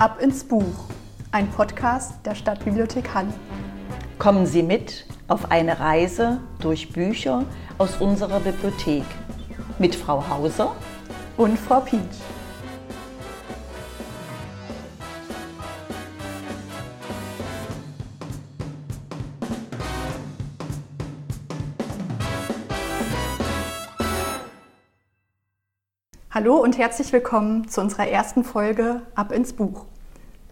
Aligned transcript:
Ab 0.00 0.22
ins 0.22 0.44
Buch, 0.44 0.86
ein 1.30 1.46
Podcast 1.50 2.14
der 2.24 2.34
Stadtbibliothek 2.34 3.12
Halle. 3.12 3.34
Kommen 4.18 4.46
Sie 4.46 4.62
mit 4.62 5.04
auf 5.28 5.50
eine 5.50 5.78
Reise 5.78 6.40
durch 6.58 6.90
Bücher 6.90 7.44
aus 7.76 8.00
unserer 8.00 8.40
Bibliothek 8.40 9.04
mit 9.78 9.94
Frau 9.94 10.26
Hauser 10.26 10.74
und 11.36 11.58
Frau 11.58 11.80
Pietsch. 11.80 12.16
Hallo 26.40 26.56
und 26.56 26.78
herzlich 26.78 27.12
willkommen 27.12 27.68
zu 27.68 27.82
unserer 27.82 28.08
ersten 28.08 28.44
Folge 28.44 29.02
Ab 29.14 29.30
ins 29.30 29.52
Buch. 29.52 29.84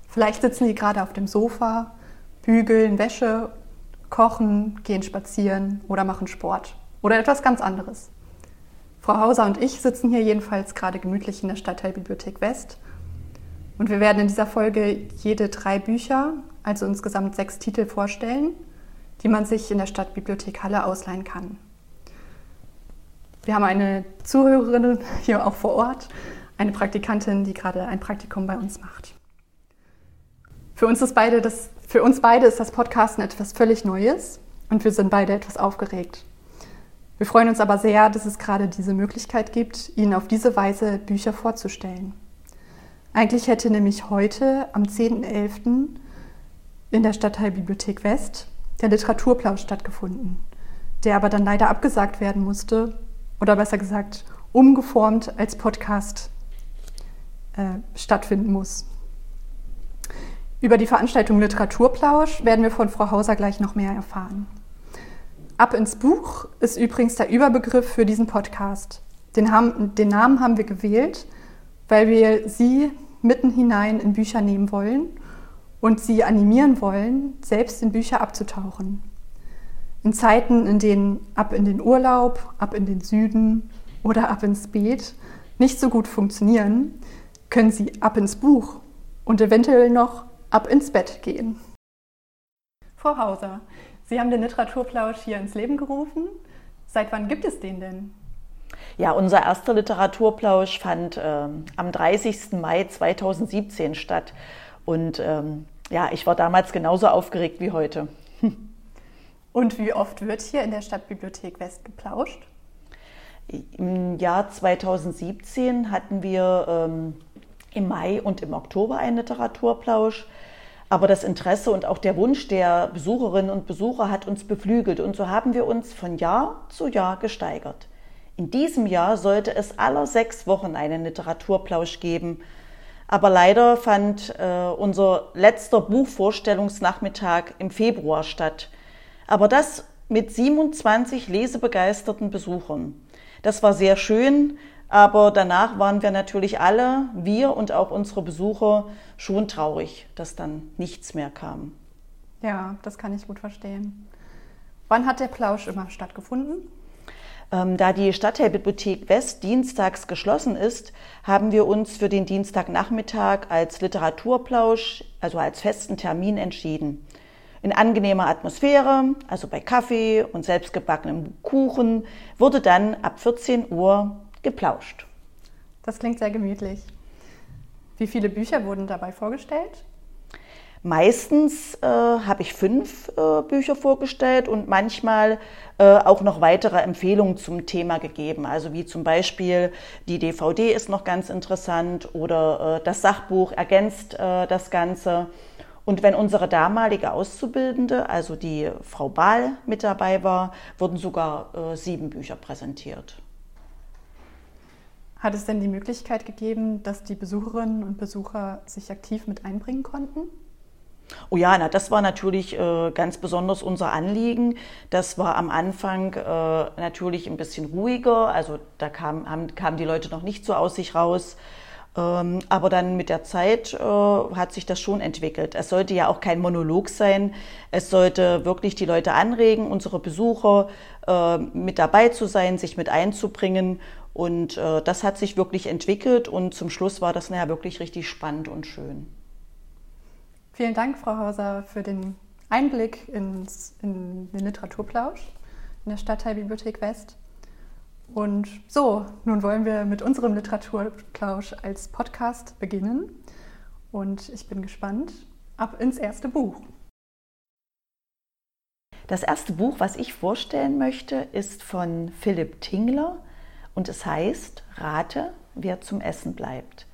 Vielleicht 0.07 0.43
sitzen 0.43 0.67
Sie 0.67 0.75
gerade 0.75 1.03
auf 1.03 1.15
dem 1.15 1.27
Sofa, 1.27 1.95
bügeln 2.43 2.99
Wäsche, 2.99 3.49
kochen, 4.11 4.83
gehen 4.85 5.03
spazieren 5.03 5.81
oder 5.89 6.05
machen 6.05 6.27
Sport 6.27 6.77
oder 7.01 7.19
etwas 7.19 7.43
ganz 7.43 7.63
anderes. 7.63 8.11
Frau 9.01 9.19
Hauser 9.19 9.47
und 9.47 9.63
ich 9.63 9.81
sitzen 9.81 10.11
hier 10.11 10.21
jedenfalls 10.21 10.75
gerade 10.75 10.99
gemütlich 10.99 11.43
in 11.43 11.49
der 11.49 11.57
Stadtteilbibliothek 11.57 12.43
West 12.43 12.77
und 13.79 13.89
wir 13.89 13.99
werden 13.99 14.21
in 14.21 14.29
dieser 14.29 14.47
Folge 14.47 15.09
jede 15.23 15.49
drei 15.49 15.79
Bücher, 15.79 16.35
also 16.65 16.85
insgesamt 16.85 17.35
sechs 17.35 17.59
Titel 17.59 17.87
vorstellen, 17.87 18.51
die 19.23 19.29
man 19.29 19.47
sich 19.47 19.71
in 19.71 19.79
der 19.79 19.87
Stadtbibliothek 19.87 20.63
Halle 20.63 20.85
ausleihen 20.85 21.25
kann. 21.25 21.57
Wir 23.49 23.55
haben 23.55 23.65
eine 23.65 24.05
Zuhörerin 24.25 24.99
hier 25.23 25.47
auch 25.47 25.55
vor 25.55 25.73
Ort, 25.73 26.11
eine 26.59 26.71
Praktikantin, 26.71 27.45
die 27.45 27.55
gerade 27.55 27.87
ein 27.87 27.99
Praktikum 27.99 28.47
bei 28.47 28.59
uns 28.59 28.79
macht. 28.79 29.15
Für 30.75 30.87
uns, 30.87 31.01
ist 31.01 31.15
beide 31.15 31.41
das, 31.41 31.71
für 31.89 32.03
uns 32.03 32.21
beide 32.21 32.45
ist 32.45 32.61
das 32.61 32.73
Podcasten 32.73 33.25
etwas 33.25 33.55
völlig 33.55 33.87
Neues 33.87 34.39
und 34.69 34.85
wir 34.85 34.93
sind 34.93 35.09
beide 35.09 35.33
etwas 35.33 35.57
aufgeregt. 35.57 36.27
Wir 37.17 37.25
freuen 37.25 37.49
uns 37.49 37.59
aber 37.59 37.79
sehr, 37.79 38.11
dass 38.11 38.27
es 38.27 38.39
gerade 38.39 38.69
diese 38.69 38.93
Möglichkeit 38.93 39.55
gibt, 39.55 39.97
Ihnen 39.97 40.13
auf 40.13 40.29
diese 40.29 40.55
Weise 40.55 40.99
Bücher 40.99 41.33
vorzustellen. 41.33 42.13
Eigentlich 43.15 43.49
hätte 43.49 43.71
nämlich 43.71 44.11
heute, 44.11 44.67
am 44.75 44.83
10.11., 44.83 45.89
in 46.91 47.03
der 47.03 47.15
Stadtteilbibliothek 47.15 48.05
West 48.05 48.49
der 48.83 48.91
Literaturplausch 48.91 49.63
stattgefunden, 49.63 50.39
der 51.05 51.17
aber 51.17 51.31
dann 51.31 51.47
leider 51.47 51.71
abgesagt 51.71 52.21
werden 52.21 52.45
musste, 52.45 52.99
oder 53.41 53.57
besser 53.57 53.79
gesagt 53.79 54.25
umgeformt 54.53 55.39
als 55.39 55.57
Podcast 55.57 56.31
äh, 57.57 57.81
stattfinden 57.95 58.53
muss. 58.53 58.87
Über 60.61 60.79
die 60.79 60.87
Veranstaltung 60.87 61.39
Literaturplausch 61.41 62.45
werden 62.45 62.63
wir 62.63 62.71
von 62.71 62.89
Frau 62.89 63.11
Hauser 63.11 63.37
gleich 63.37 63.61
noch 63.61 63.75
mehr 63.75 63.93
erfahren. 63.93 64.47
Ab 65.57 65.75
ins 65.75 65.97
Buch 65.97 66.47
ist 66.61 66.77
übrigens 66.77 67.17
der 67.17 67.31
Überbegriff 67.31 67.89
für 67.89 68.07
diesen 68.07 68.27
Podcast. 68.27 69.03
Den, 69.37 69.53
haben, 69.53 69.95
den 69.95 70.09
Namen 70.09 70.41
haben 70.41 70.57
wir 70.57 70.65
gewählt, 70.65 71.27
weil 71.89 72.09
wir 72.09 72.49
Sie 72.49 72.91
mitten 73.23 73.51
hinein 73.51 74.01
in 74.01 74.13
Bücher 74.13 74.41
nehmen 74.41 74.73
wollen 74.73 75.09
und 75.81 76.01
Sie 76.01 76.25
animieren 76.25 76.81
wollen, 76.81 77.35
selbst 77.43 77.83
in 77.83 77.93
Bücher 77.93 78.21
abzutauchen. 78.21 79.03
In 80.05 80.13
Zeiten, 80.13 80.67
in 80.67 80.79
denen 80.79 81.27
ab 81.35 81.53
in 81.53 81.65
den 81.65 81.81
Urlaub, 81.81 82.55
ab 82.59 82.75
in 82.75 82.87
den 82.87 83.01
Süden 83.01 83.71
oder 84.03 84.31
ab 84.31 84.43
ins 84.43 84.69
Beet 84.69 85.15
nicht 85.59 85.81
so 85.81 85.89
gut 85.89 86.07
funktionieren, 86.07 87.01
können 87.51 87.73
Sie 87.73 88.01
ab 88.01 88.17
ins 88.17 88.37
Buch 88.37 88.77
und 89.25 89.41
eventuell 89.41 89.91
noch 89.91 90.25
ab 90.51 90.69
ins 90.69 90.91
Bett 90.91 91.23
gehen. 91.23 91.59
Frau 92.97 93.17
Hauser, 93.17 93.61
Sie 94.07 94.19
haben 94.19 94.31
den 94.31 94.43
Literaturplausch 94.43 95.19
hier 95.19 95.39
ins 95.39 95.55
Leben 95.55 95.77
gerufen. 95.77 96.29
Seit 96.87 97.13
wann 97.13 97.29
gibt 97.29 97.45
es 97.45 97.61
den 97.61 97.81
denn? 97.81 98.15
Ja, 98.97 99.13
unser 99.13 99.43
erster 99.43 99.75
Literaturplausch 99.75 100.79
fand 100.79 101.17
äh, 101.17 101.49
am 101.77 101.93
30. 101.93 102.53
Mai 102.53 102.85
2017 102.85 103.95
statt. 103.95 104.33
Und 104.85 105.21
ähm, 105.21 105.67
ja, 105.91 106.09
ich 106.13 106.27
war 106.27 106.35
damals 106.35 106.73
genauso 106.73 107.09
aufgeregt 107.09 107.61
wie 107.61 107.71
heute. 107.71 108.09
Und 109.53 109.79
wie 109.79 109.93
oft 109.93 110.27
wird 110.27 110.43
hier 110.43 110.63
in 110.63 110.71
der 110.71 110.83
Stadtbibliothek 110.83 111.59
West 111.61 111.85
geplauscht? 111.85 112.47
Im 113.49 114.19
Jahr 114.19 114.51
2017 114.51 115.91
hatten 115.91 116.23
wir 116.23 116.67
ähm, 116.69 117.15
im 117.73 117.89
Mai 117.89 118.21
und 118.21 118.43
im 118.43 118.53
Oktober 118.53 118.99
einen 118.99 119.17
Literaturplausch. 119.17 120.27
Aber 120.91 121.07
das 121.07 121.25
Interesse 121.25 121.71
und 121.71 121.85
auch 121.85 121.99
der 121.99 122.17
Wunsch 122.17 122.49
der 122.49 122.89
Besucherinnen 122.89 123.51
und 123.51 123.67
Besucher 123.67 124.11
hat 124.11 124.27
uns 124.27 124.45
beflügelt 124.45 125.01
und 125.01 125.17
so 125.17 125.29
haben 125.29 125.53
wir 125.53 125.67
uns 125.67 125.93
von 125.93 126.17
Jahr 126.17 126.67
zu 126.71 126.89
Jahr 126.89 127.19
gesteigert. 127.19 127.89
In 128.37 128.51
diesem 128.51 128.87
Jahr 128.87 129.17
sollte 129.17 129.55
es 129.55 129.79
aller 129.79 130.07
sechs 130.07 130.47
Wochen 130.47 130.77
einen 130.77 131.05
Literaturplausch 131.05 132.01
geben. 132.01 132.41
Aber 133.07 133.31
leider 133.31 133.77
fand 133.77 134.35
äh, 134.39 134.69
unser 134.69 135.31
letzter 135.35 135.81
Buchvorstellungsnachmittag 135.81 137.55
im 137.59 137.71
Februar 137.71 138.23
statt. 138.23 138.71
Aber 139.29 139.47
das 139.47 139.85
mit 140.09 140.35
27 140.35 141.29
lesebegeisterten 141.29 142.31
Besuchern. 142.31 142.95
Das 143.43 143.63
war 143.63 143.75
sehr 143.75 143.97
schön, 143.97 144.59
aber 144.89 145.31
danach 145.31 145.79
waren 145.79 146.03
wir 146.03 146.11
natürlich 146.11 146.61
alle, 146.61 147.11
wir 147.15 147.55
und 147.57 147.71
auch 147.71 147.91
unsere 147.91 148.23
Besucher, 148.23 148.87
schon 149.19 149.47
traurig, 149.47 150.09
dass 150.15 150.35
dann 150.35 150.71
nichts 150.79 151.13
mehr 151.13 151.31
kam. 151.31 151.73
Ja, 152.43 152.77
das 152.83 152.97
kann 152.97 153.15
ich 153.15 153.27
gut 153.27 153.39
verstehen. 153.39 154.09
Wann 154.89 155.07
hat 155.07 155.21
der 155.21 155.29
Plausch 155.29 155.69
immer 155.69 155.91
stattgefunden? 155.91 156.67
Ähm, 157.53 157.77
da 157.77 157.93
die 157.93 158.15
Stadtteilbibliothek 158.15 159.11
West 159.11 159.43
dienstags 159.43 160.07
geschlossen 160.07 160.57
ist, 160.57 160.95
haben 161.23 161.53
wir 161.53 161.67
uns 161.67 161.99
für 161.99 162.09
den 162.09 162.25
Dienstagnachmittag 162.25 163.51
als 163.51 163.83
Literaturplausch, 163.83 165.05
also 165.21 165.39
als 165.39 165.61
festen 165.61 165.99
Termin 165.99 166.39
entschieden 166.39 167.07
in 167.63 167.73
angenehmer 167.73 168.27
Atmosphäre, 168.27 169.15
also 169.27 169.49
bei 169.49 169.61
Kaffee 169.61 170.25
und 170.33 170.45
selbstgebackenem 170.45 171.35
Kuchen, 171.43 172.05
wurde 172.39 172.61
dann 172.61 172.97
ab 173.03 173.21
14 173.21 173.73
Uhr 173.73 174.17
geplauscht. 174.43 175.07
Das 175.83 175.99
klingt 175.99 176.19
sehr 176.19 176.31
gemütlich. 176.31 176.81
Wie 177.97 178.07
viele 178.07 178.29
Bücher 178.29 178.65
wurden 178.65 178.87
dabei 178.87 179.11
vorgestellt? 179.11 179.85
Meistens 180.85 181.75
äh, 181.83 181.87
habe 181.87 182.43
ich 182.43 182.55
fünf 182.55 183.09
äh, 183.17 183.43
Bücher 183.43 183.75
vorgestellt 183.75 184.47
und 184.47 184.69
manchmal 184.69 185.39
äh, 185.79 185.85
auch 185.85 186.21
noch 186.21 186.41
weitere 186.41 186.79
Empfehlungen 186.79 187.37
zum 187.37 187.67
Thema 187.67 187.99
gegeben. 187.99 188.47
Also 188.47 188.73
wie 188.73 188.87
zum 188.87 189.03
Beispiel 189.03 189.73
die 190.07 190.21
DVD 190.21 190.73
ist 190.73 190.89
noch 190.89 191.03
ganz 191.03 191.31
interessant 191.31 192.09
oder 192.15 192.79
äh, 192.79 192.85
das 192.85 193.03
Sachbuch 193.03 193.51
ergänzt 193.53 194.15
äh, 194.15 194.47
das 194.47 194.71
Ganze. 194.71 195.27
Und 195.89 196.03
wenn 196.03 196.15
unsere 196.15 196.49
damalige 196.49 197.13
Auszubildende, 197.13 198.11
also 198.11 198.37
die 198.37 198.71
Frau 198.83 199.09
Bahl, 199.09 199.53
mit 199.65 199.83
dabei 199.83 200.23
war, 200.23 200.53
wurden 200.77 200.99
sogar 200.99 201.55
äh, 201.55 201.77
sieben 201.79 202.11
Bücher 202.11 202.37
präsentiert. 202.37 203.23
Hat 205.19 205.33
es 205.35 205.47
denn 205.47 205.61
die 205.61 205.67
Möglichkeit 205.67 206.27
gegeben, 206.27 206.83
dass 206.83 207.05
die 207.05 207.15
Besucherinnen 207.15 207.83
und 207.85 207.97
Besucher 207.97 208.61
sich 208.67 208.91
aktiv 208.91 209.27
mit 209.27 209.47
einbringen 209.47 209.83
konnten? 209.83 210.29
Oh 211.31 211.39
ja, 211.39 211.57
na, 211.57 211.71
das 211.71 211.91
war 211.91 212.03
natürlich 212.03 212.59
äh, 212.59 212.91
ganz 212.91 213.17
besonders 213.17 213.63
unser 213.63 213.91
Anliegen. 213.91 214.57
Das 214.91 215.17
war 215.17 215.37
am 215.37 215.49
Anfang 215.49 216.13
äh, 216.13 216.21
natürlich 216.23 217.27
ein 217.27 217.39
bisschen 217.39 217.65
ruhiger. 217.65 218.29
Also 218.29 218.59
da 218.77 218.91
kamen 218.91 219.55
kam 219.55 219.79
die 219.79 219.87
Leute 219.87 220.11
noch 220.11 220.23
nicht 220.23 220.45
so 220.45 220.53
aus 220.53 220.75
sich 220.75 220.95
raus. 220.95 221.39
Ähm, 221.99 222.39
aber 222.49 222.69
dann 222.69 222.97
mit 222.97 223.09
der 223.09 223.25
Zeit 223.25 223.75
äh, 223.75 223.79
hat 223.79 224.53
sich 224.53 224.67
das 224.67 224.81
schon 224.81 225.01
entwickelt. 225.01 225.57
Es 225.57 225.69
sollte 225.69 225.95
ja 225.95 226.07
auch 226.07 226.21
kein 226.21 226.39
Monolog 226.39 226.89
sein. 226.89 227.35
Es 227.73 227.91
sollte 227.91 228.45
wirklich 228.45 228.77
die 228.77 228.85
Leute 228.85 229.15
anregen, 229.15 229.67
unsere 229.67 229.99
Besucher 229.99 230.69
äh, 231.09 231.39
mit 231.39 231.81
dabei 231.81 232.11
zu 232.11 232.27
sein, 232.27 232.57
sich 232.57 232.77
mit 232.77 232.89
einzubringen. 232.89 233.81
Und 234.15 234.57
äh, 234.57 234.81
das 234.83 235.03
hat 235.03 235.19
sich 235.19 235.37
wirklich 235.37 235.67
entwickelt 235.67 236.29
und 236.29 236.55
zum 236.55 236.71
Schluss 236.71 237.01
war 237.01 237.13
das 237.13 237.31
nachher 237.31 237.49
wirklich 237.49 237.81
richtig 237.81 238.09
spannend 238.09 238.47
und 238.47 238.67
schön. 238.67 239.09
Vielen 240.53 240.75
Dank, 240.75 240.99
Frau 240.99 241.17
Hauser, 241.19 241.65
für 241.65 241.83
den 241.83 242.15
Einblick 242.49 243.09
ins, 243.09 243.75
in 243.83 244.31
den 244.33 244.45
Literaturplausch 244.45 245.21
in 245.85 245.91
der 245.91 245.97
Stadtteilbibliothek 245.97 246.81
West. 246.81 247.17
Und 248.15 248.49
so, 248.69 249.07
nun 249.25 249.43
wollen 249.43 249.65
wir 249.65 249.85
mit 249.85 250.03
unserem 250.03 250.35
Literaturplausch 250.35 251.55
als 251.63 251.89
Podcast 251.89 252.59
beginnen. 252.59 253.11
Und 253.93 254.29
ich 254.31 254.49
bin 254.49 254.63
gespannt. 254.63 255.13
Ab 255.57 255.81
ins 255.81 255.99
erste 255.99 256.29
Buch. 256.29 256.61
Das 259.09 259.23
erste 259.23 259.55
Buch, 259.55 259.77
was 259.79 259.97
ich 259.97 260.13
vorstellen 260.13 260.79
möchte, 260.79 261.17
ist 261.33 261.63
von 261.63 262.11
Philipp 262.21 262.61
Tingler 262.61 263.19
und 263.75 263.89
es 263.89 264.05
heißt 264.05 264.63
Rate, 264.77 265.33
wer 265.55 265.81
zum 265.81 266.01
Essen 266.01 266.35
bleibt. 266.35 266.87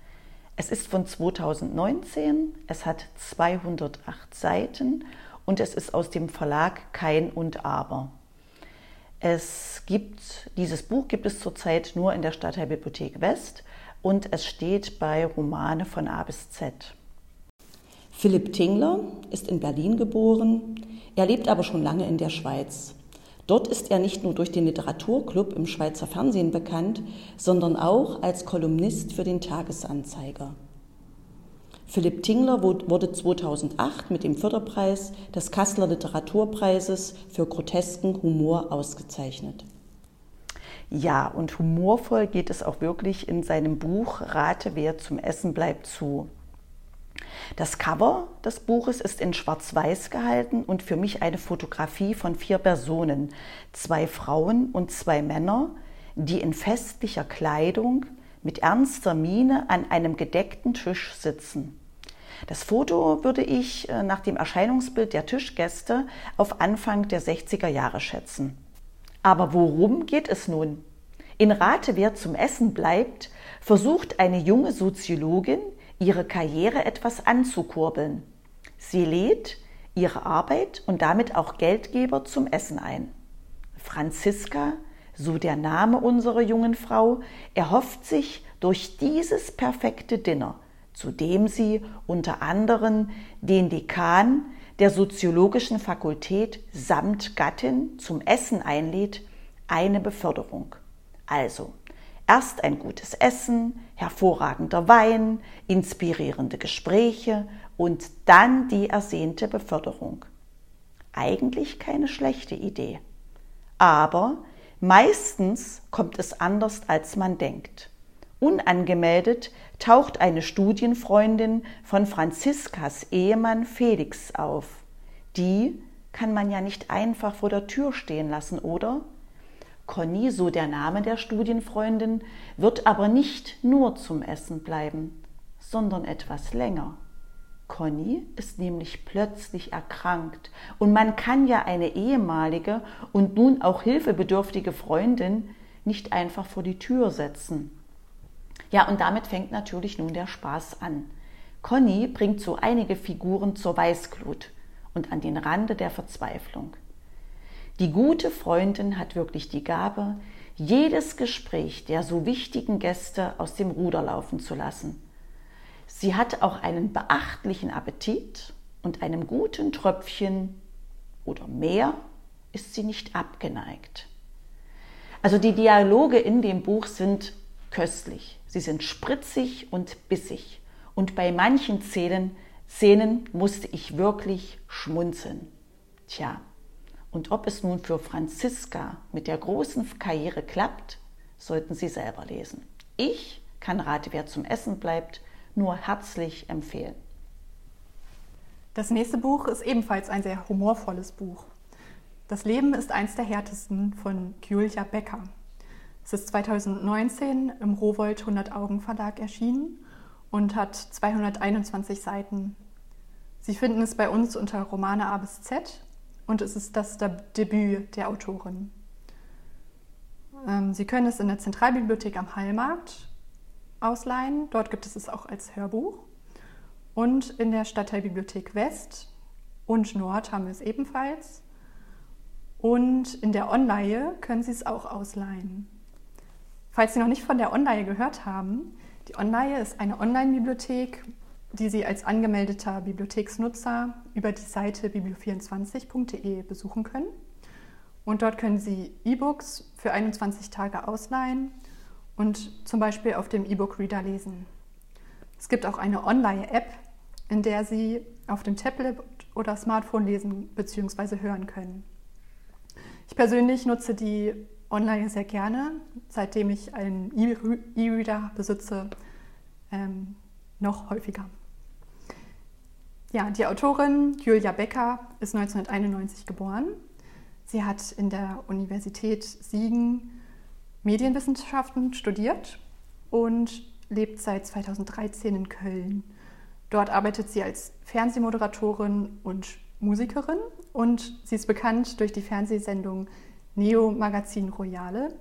Es 0.57 0.71
ist 0.71 0.87
von 0.87 1.07
2019, 1.07 2.55
es 2.69 2.87
hat 2.87 3.07
208 3.17 4.33
Seiten 4.33 5.05
und 5.45 5.59
es 5.59 5.75
ist 5.75 5.93
aus 5.93 6.09
dem 6.11 6.29
Verlag 6.29 6.93
Kein 6.93 7.31
und 7.31 7.65
Aber. 7.65 8.13
Es 9.27 9.85
gibt, 9.87 10.51
dieses 10.59 10.83
Buch 10.83 11.09
gibt 11.09 11.25
es 11.25 11.41
zurzeit 11.41 11.93
nur 11.95 12.13
in 12.13 12.21
der 12.21 12.31
Stadtteilbibliothek 12.31 13.23
West 13.23 13.65
und 14.03 14.31
es 14.35 14.45
steht 14.45 14.99
bei 14.99 15.25
Romane 15.25 15.87
von 15.87 16.09
A 16.09 16.25
bis 16.25 16.51
Z. 16.51 16.75
Philipp 18.11 18.53
Tingler 18.53 19.01
ist 19.31 19.49
in 19.49 19.61
Berlin 19.61 19.97
geboren, 19.97 20.79
er 21.17 21.25
lebt 21.25 21.49
aber 21.49 21.63
schon 21.63 21.83
lange 21.83 22.07
in 22.07 22.19
der 22.19 22.29
Schweiz. 22.29 22.97
Dort 23.47 23.67
ist 23.67 23.91
er 23.91 23.99
nicht 23.99 24.25
nur 24.25 24.35
durch 24.35 24.53
den 24.53 24.67
Literaturclub 24.67 25.55
im 25.55 25.67
Schweizer 25.67 26.07
Fernsehen 26.07 26.51
bekannt, 26.51 27.03
sondern 27.39 27.77
auch 27.77 28.23
als 28.23 28.45
Kolumnist 28.45 29.15
für 29.15 29.25
den 29.25 29.41
Tagesanzeiger. 29.41 30.55
Philipp 31.95 32.25
Tingler 32.25 32.61
wurde 32.61 33.13
2008 33.13 34.11
mit 34.11 34.25
dem 34.25 34.37
Förderpreis 34.37 35.13
des 35.33 35.53
Kasseler 35.53 35.87
Literaturpreises 35.87 37.15
für 37.31 37.47
grotesken 37.47 38.21
Humor 38.21 38.73
ausgezeichnet. 38.73 39.65
Ja, 40.91 41.29
und 41.29 41.57
humorvoll 41.57 42.27
geht 42.27 42.51
es 42.51 42.65
auch 42.65 42.81
wirklich 42.81 43.29
in 43.29 43.45
seinem 43.45 43.79
Buch 43.79 44.23
Rate, 44.23 44.73
wer 44.75 44.99
zum 44.99 45.21
Essen 45.21 45.55
bleibt 45.55 45.87
zu. 45.87 46.29
Das 47.55 47.79
Cover 47.79 48.27
des 48.45 48.59
Buches 48.59 49.01
ist 49.01 49.21
in 49.21 49.33
Schwarz-Weiß 49.33 50.11
gehalten 50.11 50.65
und 50.65 50.83
für 50.83 50.97
mich 50.97 51.23
eine 51.23 51.39
Fotografie 51.39 52.15
von 52.15 52.35
vier 52.35 52.59
Personen, 52.59 53.29
zwei 53.73 54.09
Frauen 54.09 54.71
und 54.73 54.91
zwei 54.91 55.23
Männer, 55.23 55.71
die 56.17 56.41
in 56.41 56.55
festlicher 56.55 57.23
Kleidung 57.23 58.05
mit 58.43 58.59
ernster 58.59 59.15
Miene 59.15 59.71
an 59.71 59.93
einem 59.93 60.17
gedeckten 60.17 60.75
Tisch 60.75 61.15
sitzen. 61.15 61.79
Das 62.47 62.63
Foto 62.63 63.25
würde 63.25 63.43
ich 63.43 63.89
äh, 63.89 64.03
nach 64.03 64.21
dem 64.21 64.37
Erscheinungsbild 64.37 65.13
der 65.13 65.27
Tischgäste 65.27 66.07
auf 66.37 66.61
Anfang 66.61 67.09
der 67.09 67.23
60er 67.23 67.69
Jahre 67.69 68.01
schätzen. 68.01 68.59
Aber 69.23 69.55
worum 69.55 70.07
geht 70.07 70.29
es 70.29 70.49
nun? 70.49 70.85
In 71.39 71.51
Rate, 71.51 71.97
wer 71.97 72.15
zum 72.15 72.35
Essen 72.35 72.75
bleibt, 72.75 73.31
versucht 73.61 74.21
eine 74.21 74.39
junge 74.39 74.73
Soziologin, 74.73 75.61
ihre 75.99 76.25
Karriere 76.25 76.85
etwas 76.85 77.27
anzukurbeln. 77.27 78.23
Sie 78.77 79.05
lädt 79.05 79.57
ihre 79.95 80.27
Arbeit 80.27 80.83
und 80.87 81.03
damit 81.03 81.35
auch 81.35 81.57
Geldgeber 81.57 82.25
zum 82.25 82.47
Essen 82.47 82.79
ein. 82.79 83.13
Franziska, 83.77 84.75
so 85.15 85.39
der 85.39 85.57
Name 85.57 85.99
unserer 85.99 86.41
jungen 86.41 86.75
Frau, 86.75 87.21
erhofft 87.55 88.05
sich 88.05 88.45
durch 88.61 88.99
dieses 88.99 89.53
perfekte 89.53 90.19
Dinner, 90.19 90.59
zu 90.95 91.11
dem 91.11 91.49
sie 91.49 91.83
unter 92.07 92.41
anderem 92.41 93.11
den 93.43 93.69
Dekan 93.69 94.47
der 94.79 94.91
Soziologischen 94.91 95.79
Fakultät 95.79 96.61
samt 96.73 97.37
Gattin 97.37 97.99
zum 97.99 98.21
Essen 98.23 98.61
einlädt, 98.61 99.23
eine 99.69 100.01
Beförderung. 100.01 100.75
Also, 101.27 101.73
erst 102.27 102.65
ein 102.65 102.79
gutes 102.79 103.15
Essen, 103.15 103.79
hervorragender 103.95 104.89
Wein, 104.89 105.41
inspirierende 105.69 106.59
Gespräche 106.59 107.47
und 107.77 108.11
dann 108.25 108.69
die 108.69 108.91
ersehnte 108.91 109.47
Beförderung. 109.47 110.25
Eigentlich 111.13 111.79
keine 111.79 112.09
schlechte 112.09 112.57
Idee. 112.57 112.99
Aber 113.79 114.39
meistens 114.81 115.83
kommt 115.93 116.19
es 116.19 116.41
anders, 116.41 116.83
als 116.89 117.15
man 117.15 117.39
denkt. 117.39 117.91
Unangemeldet 118.41 119.53
taucht 119.79 120.21
eine 120.21 120.43
Studienfreundin 120.43 121.63
von 121.83 122.07
Franziskas 122.07 123.07
Ehemann 123.11 123.65
Felix 123.65 124.35
auf. 124.35 124.85
Die 125.37 125.83
kann 126.13 126.33
man 126.33 126.51
ja 126.51 126.61
nicht 126.61 126.91
einfach 126.91 127.35
vor 127.35 127.49
der 127.49 127.67
Tür 127.67 127.93
stehen 127.93 128.31
lassen, 128.31 128.59
oder? 128.59 129.03
Conny, 129.87 130.31
so 130.31 130.49
der 130.49 130.67
Name 130.67 131.03
der 131.03 131.17
Studienfreundin, 131.17 132.23
wird 132.57 132.87
aber 132.87 133.09
nicht 133.09 133.63
nur 133.63 133.97
zum 133.97 134.23
Essen 134.23 134.61
bleiben, 134.61 135.23
sondern 135.59 136.05
etwas 136.05 136.55
länger. 136.55 136.97
Conny 137.69 138.27
ist 138.37 138.59
nämlich 138.59 139.05
plötzlich 139.05 139.73
erkrankt 139.73 140.51
und 140.79 140.93
man 140.93 141.17
kann 141.17 141.47
ja 141.47 141.65
eine 141.65 141.95
ehemalige 141.97 142.83
und 143.13 143.35
nun 143.35 143.63
auch 143.63 143.83
hilfebedürftige 143.83 144.73
Freundin 144.73 145.51
nicht 145.85 146.13
einfach 146.13 146.47
vor 146.47 146.63
die 146.63 146.79
Tür 146.79 147.11
setzen. 147.11 147.71
Ja, 148.75 148.89
und 148.89 149.01
damit 149.01 149.29
fängt 149.29 149.53
natürlich 149.53 149.99
nun 149.99 150.15
der 150.15 150.27
Spaß 150.27 150.83
an. 150.83 151.09
Conny 151.63 152.09
bringt 152.09 152.41
so 152.41 152.57
einige 152.57 152.97
Figuren 152.97 153.55
zur 153.55 153.77
Weißglut 153.77 154.51
und 154.95 155.13
an 155.13 155.21
den 155.21 155.37
Rande 155.37 155.77
der 155.77 155.91
Verzweiflung. 155.91 156.77
Die 157.79 157.93
gute 157.93 158.33
Freundin 158.33 158.99
hat 158.99 159.15
wirklich 159.15 159.49
die 159.49 159.63
Gabe, 159.63 160.17
jedes 160.57 161.17
Gespräch 161.17 161.85
der 161.85 162.03
so 162.03 162.27
wichtigen 162.27 162.81
Gäste 162.81 163.35
aus 163.39 163.55
dem 163.55 163.71
Ruder 163.71 164.03
laufen 164.03 164.41
zu 164.41 164.57
lassen. 164.57 165.01
Sie 165.87 166.17
hat 166.17 166.43
auch 166.43 166.61
einen 166.61 166.93
beachtlichen 166.93 167.71
Appetit 167.71 168.55
und 168.83 169.03
einem 169.03 169.29
guten 169.29 169.71
Tröpfchen 169.71 170.61
oder 171.25 171.47
mehr 171.47 171.95
ist 172.51 172.75
sie 172.75 172.83
nicht 172.83 173.15
abgeneigt. 173.15 174.09
Also 175.23 175.39
die 175.39 175.53
Dialoge 175.53 176.19
in 176.19 176.43
dem 176.43 176.63
Buch 176.63 176.87
sind 176.87 177.35
köstlich. 177.71 178.41
Sie 178.55 178.61
sind 178.61 178.85
spritzig 178.85 179.73
und 179.73 180.09
bissig. 180.09 180.61
Und 180.95 181.17
bei 181.17 181.33
manchen 181.33 181.83
Szenen, 181.83 182.37
Szenen 182.69 183.29
musste 183.33 183.67
ich 183.67 183.97
wirklich 183.97 184.61
schmunzeln. 184.69 185.51
Tja, 186.07 186.41
und 187.11 187.33
ob 187.33 187.49
es 187.49 187.65
nun 187.65 187.81
für 187.81 187.99
Franziska 187.99 188.99
mit 189.11 189.27
der 189.27 189.39
großen 189.39 189.99
Karriere 189.99 190.41
klappt, 190.41 190.99
sollten 191.37 191.75
Sie 191.75 191.89
selber 191.89 192.27
lesen. 192.27 192.65
Ich 192.97 193.43
kann 193.59 193.81
Rate, 193.81 194.13
wer 194.13 194.27
zum 194.27 194.45
Essen 194.45 194.79
bleibt, 194.79 195.21
nur 195.57 195.75
herzlich 195.75 196.49
empfehlen. 196.49 196.95
Das 198.75 198.93
nächste 198.93 199.19
Buch 199.19 199.49
ist 199.49 199.63
ebenfalls 199.63 200.09
ein 200.09 200.23
sehr 200.23 200.49
humorvolles 200.49 201.11
Buch. 201.11 201.43
Das 202.29 202.45
Leben 202.45 202.73
ist 202.73 202.93
eins 202.93 203.17
der 203.17 203.25
härtesten 203.25 203.95
von 203.95 204.37
Julia 204.49 204.85
Becker. 204.85 205.25
Es 206.05 206.13
ist 206.13 206.29
2019 206.29 207.51
im 207.61 207.73
Rowold 207.73 208.21
100 208.21 208.53
Augen 208.53 208.83
Verlag 208.83 209.21
erschienen 209.21 209.79
und 210.31 210.55
hat 210.55 210.77
221 210.77 212.03
Seiten. 212.03 212.57
Sie 213.41 213.55
finden 213.55 213.81
es 213.81 213.95
bei 213.95 214.11
uns 214.11 214.37
unter 214.37 214.63
Romane 214.63 215.07
A 215.07 215.17
bis 215.17 215.41
Z 215.41 215.83
und 216.27 216.43
es 216.43 216.57
ist 216.57 216.77
das 216.77 216.99
Debüt 216.99 217.97
der 217.97 218.11
Autorin. 218.11 218.71
Ähm, 220.47 220.75
Sie 220.75 220.85
können 220.85 221.07
es 221.07 221.21
in 221.21 221.29
der 221.29 221.39
Zentralbibliothek 221.39 222.19
am 222.19 222.37
Hallmarkt 222.37 223.09
ausleihen. 223.81 224.51
Dort 224.51 224.71
gibt 224.71 224.85
es 224.85 224.97
es 224.97 225.09
auch 225.09 225.25
als 225.25 225.57
Hörbuch. 225.57 226.05
Und 226.95 227.31
in 227.31 227.51
der 227.51 227.65
Stadtteilbibliothek 227.65 228.55
West 228.55 229.11
und 229.67 229.95
Nord 229.95 230.33
haben 230.33 230.45
wir 230.45 230.53
es 230.53 230.61
ebenfalls. 230.61 231.43
Und 232.59 233.15
in 233.15 233.33
der 233.33 233.51
Online 233.51 234.15
können 234.21 234.43
Sie 234.43 234.53
es 234.53 234.65
auch 234.65 234.85
ausleihen. 234.85 235.69
Falls 236.75 236.93
Sie 236.93 236.99
noch 236.99 237.07
nicht 237.07 237.23
von 237.23 237.39
der 237.39 237.53
Online 237.53 237.85
gehört 237.85 238.27
haben, 238.27 238.77
die 239.07 239.17
Online 239.17 239.61
ist 239.61 239.79
eine 239.79 240.01
Online-Bibliothek, 240.01 241.05
die 241.53 241.69
Sie 241.69 241.87
als 241.87 242.03
angemeldeter 242.03 242.81
Bibliotheksnutzer 242.81 243.95
über 244.13 244.33
die 244.33 244.43
Seite 244.43 244.89
biblio24.de 244.89 246.43
besuchen 246.43 246.83
können. 246.83 247.07
Und 248.05 248.23
dort 248.23 248.39
können 248.39 248.59
Sie 248.59 248.93
E-Books 249.05 249.71
für 249.77 249.93
21 249.93 250.51
Tage 250.51 250.89
ausleihen 250.89 251.53
und 252.17 252.67
zum 252.67 252.81
Beispiel 252.81 253.15
auf 253.15 253.29
dem 253.29 253.45
E-Book-Reader 253.45 254.03
lesen. 254.03 254.45
Es 255.39 255.49
gibt 255.49 255.67
auch 255.67 255.79
eine 255.79 256.03
Online-App, 256.03 256.67
in 257.29 257.43
der 257.43 257.65
Sie 257.65 258.05
auf 258.27 258.43
dem 258.43 258.57
Tablet 258.57 258.99
oder 259.37 259.57
Smartphone 259.57 260.07
lesen 260.07 260.49
bzw. 260.57 261.21
hören 261.21 261.47
können. 261.47 261.85
Ich 263.07 263.15
persönlich 263.15 263.65
nutze 263.65 263.95
die 263.95 264.35
online 264.75 265.09
sehr 265.09 265.25
gerne, 265.25 265.73
seitdem 266.09 266.51
ich 266.51 266.75
einen 266.75 267.13
E-Reader 267.77 268.33
besitze, 268.35 268.91
ähm, 269.71 270.17
noch 270.59 270.91
häufiger. 270.91 271.27
Ja, 273.13 273.31
die 273.31 273.47
Autorin 273.47 274.17
Julia 274.25 274.51
Becker 274.51 274.99
ist 275.21 275.37
1991 275.37 276.27
geboren. 276.27 276.67
Sie 277.45 277.63
hat 277.63 277.93
in 277.93 278.11
der 278.11 278.43
Universität 278.49 279.23
Siegen 279.23 280.21
Medienwissenschaften 280.83 281.95
studiert 281.95 282.59
und 283.11 283.63
lebt 283.89 284.21
seit 284.21 284.47
2013 284.47 285.37
in 285.37 285.49
Köln. 285.49 286.03
Dort 286.71 286.91
arbeitet 286.91 287.31
sie 287.31 287.45
als 287.45 287.73
Fernsehmoderatorin 287.83 289.21
und 289.23 289.59
Musikerin 289.79 290.39
und 290.73 291.21
sie 291.25 291.37
ist 291.37 291.47
bekannt 291.47 292.01
durch 292.01 292.13
die 292.13 292.23
Fernsehsendung 292.23 293.07
Neo 293.55 293.91
Magazin 293.91 294.49
Royale 294.49 295.15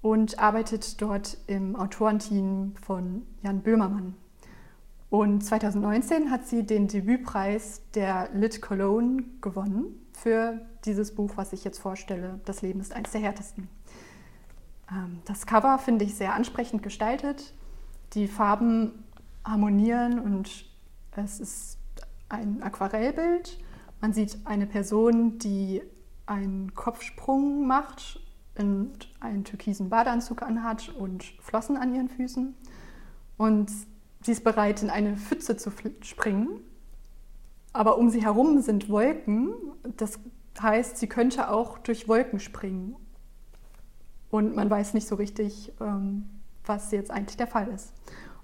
und 0.00 0.38
arbeitet 0.38 1.00
dort 1.00 1.38
im 1.46 1.76
Autorenteam 1.76 2.74
von 2.76 3.22
Jan 3.42 3.60
Böhmermann. 3.60 4.14
Und 5.10 5.44
2019 5.44 6.30
hat 6.30 6.46
sie 6.46 6.64
den 6.64 6.88
Debütpreis 6.88 7.82
der 7.94 8.30
Lit 8.32 8.62
Cologne 8.62 9.24
gewonnen 9.40 10.06
für 10.12 10.60
dieses 10.84 11.14
Buch, 11.14 11.32
was 11.36 11.52
ich 11.52 11.64
jetzt 11.64 11.78
vorstelle. 11.78 12.40
Das 12.46 12.62
Leben 12.62 12.80
ist 12.80 12.94
eines 12.94 13.12
der 13.12 13.20
härtesten. 13.20 13.68
Ähm, 14.90 15.20
das 15.26 15.46
Cover 15.46 15.78
finde 15.78 16.04
ich 16.04 16.14
sehr 16.14 16.34
ansprechend 16.34 16.82
gestaltet. 16.82 17.52
Die 18.14 18.26
Farben 18.26 19.04
harmonieren 19.44 20.18
und 20.18 20.64
es 21.14 21.40
ist 21.40 21.78
ein 22.28 22.62
Aquarellbild. 22.62 23.58
Man 24.00 24.12
sieht 24.12 24.38
eine 24.46 24.66
Person, 24.66 25.38
die 25.38 25.82
einen 26.26 26.74
Kopfsprung 26.74 27.66
macht 27.66 28.20
und 28.58 29.12
einen 29.20 29.44
türkisen 29.44 29.88
Badeanzug 29.88 30.42
anhat 30.42 30.90
und 30.90 31.24
Flossen 31.40 31.76
an 31.76 31.94
ihren 31.94 32.08
Füßen. 32.08 32.54
Und 33.36 33.70
sie 34.22 34.32
ist 34.32 34.44
bereit, 34.44 34.82
in 34.82 34.90
eine 34.90 35.16
Pfütze 35.16 35.56
zu 35.56 35.72
springen. 36.02 36.60
Aber 37.72 37.98
um 37.98 38.10
sie 38.10 38.22
herum 38.22 38.60
sind 38.60 38.88
Wolken. 38.88 39.54
Das 39.96 40.20
heißt, 40.60 40.98
sie 40.98 41.06
könnte 41.06 41.50
auch 41.50 41.78
durch 41.78 42.08
Wolken 42.08 42.38
springen. 42.38 42.96
Und 44.30 44.54
man 44.54 44.68
weiß 44.68 44.94
nicht 44.94 45.06
so 45.06 45.14
richtig, 45.16 45.72
ähm, 45.80 46.28
was 46.64 46.90
jetzt 46.90 47.10
eigentlich 47.10 47.36
der 47.36 47.46
Fall 47.46 47.68
ist. 47.68 47.92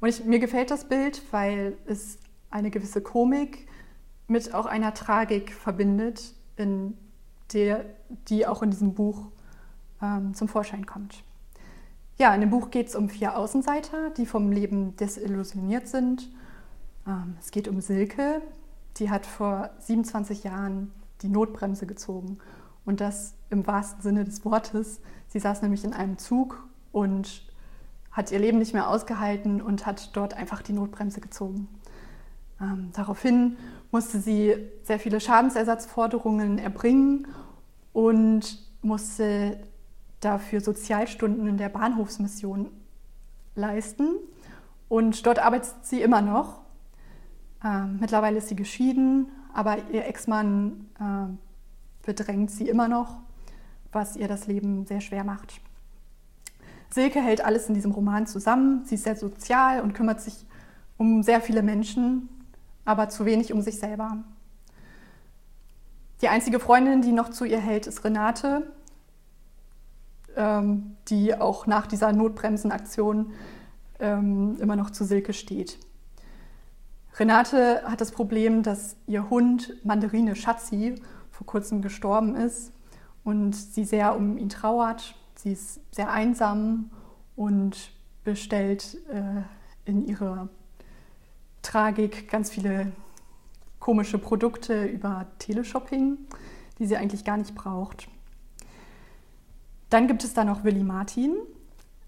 Und 0.00 0.08
ich, 0.08 0.24
mir 0.24 0.38
gefällt 0.38 0.70
das 0.70 0.88
Bild, 0.88 1.22
weil 1.32 1.76
es 1.86 2.18
eine 2.50 2.70
gewisse 2.70 3.02
Komik 3.02 3.66
mit 4.26 4.54
auch 4.54 4.66
einer 4.66 4.94
Tragik 4.94 5.52
verbindet, 5.52 6.34
in 6.56 6.96
der, 7.52 7.84
die 8.28 8.46
auch 8.46 8.62
in 8.62 8.70
diesem 8.70 8.94
Buch 8.94 9.26
ähm, 10.02 10.34
zum 10.34 10.48
Vorschein 10.48 10.86
kommt. 10.86 11.22
Ja, 12.18 12.34
in 12.34 12.40
dem 12.40 12.50
Buch 12.50 12.70
geht 12.70 12.88
es 12.88 12.96
um 12.96 13.08
vier 13.08 13.36
Außenseiter, 13.36 14.10
die 14.10 14.26
vom 14.26 14.50
Leben 14.50 14.96
desillusioniert 14.96 15.86
sind. 15.86 16.28
Ähm, 17.06 17.36
es 17.40 17.50
geht 17.50 17.68
um 17.68 17.80
Silke, 17.80 18.42
die 18.96 19.10
hat 19.10 19.24
vor 19.24 19.70
27 19.78 20.44
Jahren 20.44 20.92
die 21.22 21.28
Notbremse 21.28 21.86
gezogen. 21.86 22.38
Und 22.84 23.00
das 23.00 23.34
im 23.50 23.66
wahrsten 23.66 24.02
Sinne 24.02 24.24
des 24.24 24.44
Wortes. 24.44 25.00
Sie 25.28 25.38
saß 25.38 25.62
nämlich 25.62 25.84
in 25.84 25.92
einem 25.92 26.18
Zug 26.18 26.66
und 26.90 27.46
hat 28.10 28.32
ihr 28.32 28.38
Leben 28.38 28.58
nicht 28.58 28.72
mehr 28.72 28.88
ausgehalten 28.88 29.60
und 29.60 29.86
hat 29.86 30.16
dort 30.16 30.34
einfach 30.34 30.62
die 30.62 30.72
Notbremse 30.72 31.20
gezogen. 31.20 31.68
Ähm, 32.60 32.90
daraufhin 32.92 33.56
musste 33.90 34.20
sie 34.20 34.54
sehr 34.82 34.98
viele 34.98 35.20
Schadensersatzforderungen 35.20 36.58
erbringen 36.58 37.26
und 37.92 38.58
musste 38.82 39.58
dafür 40.20 40.60
Sozialstunden 40.60 41.46
in 41.46 41.56
der 41.56 41.68
Bahnhofsmission 41.68 42.70
leisten. 43.54 44.16
Und 44.88 45.24
dort 45.26 45.38
arbeitet 45.38 45.74
sie 45.82 46.00
immer 46.00 46.22
noch. 46.22 46.60
Ähm, 47.64 47.98
mittlerweile 48.00 48.38
ist 48.38 48.48
sie 48.48 48.56
geschieden, 48.56 49.28
aber 49.52 49.76
ihr 49.92 50.06
Ex-Mann 50.06 50.86
äh, 50.98 52.06
bedrängt 52.06 52.50
sie 52.50 52.68
immer 52.68 52.88
noch, 52.88 53.18
was 53.92 54.16
ihr 54.16 54.28
das 54.28 54.46
Leben 54.46 54.86
sehr 54.86 55.00
schwer 55.00 55.24
macht. 55.24 55.60
Silke 56.90 57.20
hält 57.20 57.44
alles 57.44 57.68
in 57.68 57.74
diesem 57.74 57.90
Roman 57.90 58.26
zusammen. 58.26 58.84
Sie 58.84 58.94
ist 58.94 59.04
sehr 59.04 59.16
sozial 59.16 59.82
und 59.82 59.94
kümmert 59.94 60.20
sich 60.20 60.46
um 60.96 61.22
sehr 61.22 61.40
viele 61.40 61.62
Menschen, 61.62 62.28
aber 62.88 63.10
zu 63.10 63.26
wenig 63.26 63.52
um 63.52 63.60
sich 63.60 63.78
selber. 63.78 64.16
Die 66.22 66.28
einzige 66.28 66.58
Freundin, 66.58 67.02
die 67.02 67.12
noch 67.12 67.28
zu 67.28 67.44
ihr 67.44 67.60
hält, 67.60 67.86
ist 67.86 68.02
Renate, 68.02 68.62
ähm, 70.36 70.96
die 71.08 71.34
auch 71.34 71.66
nach 71.66 71.86
dieser 71.86 72.14
Notbremsenaktion 72.14 73.32
ähm, 74.00 74.56
immer 74.58 74.74
noch 74.74 74.88
zu 74.88 75.04
Silke 75.04 75.34
steht. 75.34 75.78
Renate 77.18 77.82
hat 77.84 78.00
das 78.00 78.10
Problem, 78.10 78.62
dass 78.62 78.96
ihr 79.06 79.28
Hund 79.28 79.74
Mandarine 79.84 80.34
Schatzi 80.34 80.94
vor 81.30 81.46
kurzem 81.46 81.82
gestorben 81.82 82.36
ist 82.36 82.72
und 83.22 83.54
sie 83.54 83.84
sehr 83.84 84.16
um 84.16 84.38
ihn 84.38 84.48
trauert. 84.48 85.14
Sie 85.34 85.52
ist 85.52 85.80
sehr 85.94 86.10
einsam 86.10 86.90
und 87.36 87.92
bestellt 88.24 88.96
äh, 89.12 89.42
in 89.84 90.06
ihrer 90.06 90.48
Tragik 91.68 92.30
ganz 92.30 92.48
viele 92.48 92.92
komische 93.78 94.16
Produkte 94.16 94.86
über 94.86 95.26
Teleshopping, 95.38 96.16
die 96.78 96.86
sie 96.86 96.96
eigentlich 96.96 97.26
gar 97.26 97.36
nicht 97.36 97.54
braucht. 97.54 98.08
Dann 99.90 100.08
gibt 100.08 100.24
es 100.24 100.32
da 100.32 100.44
noch 100.44 100.64
Willi 100.64 100.82
Martin. 100.82 101.36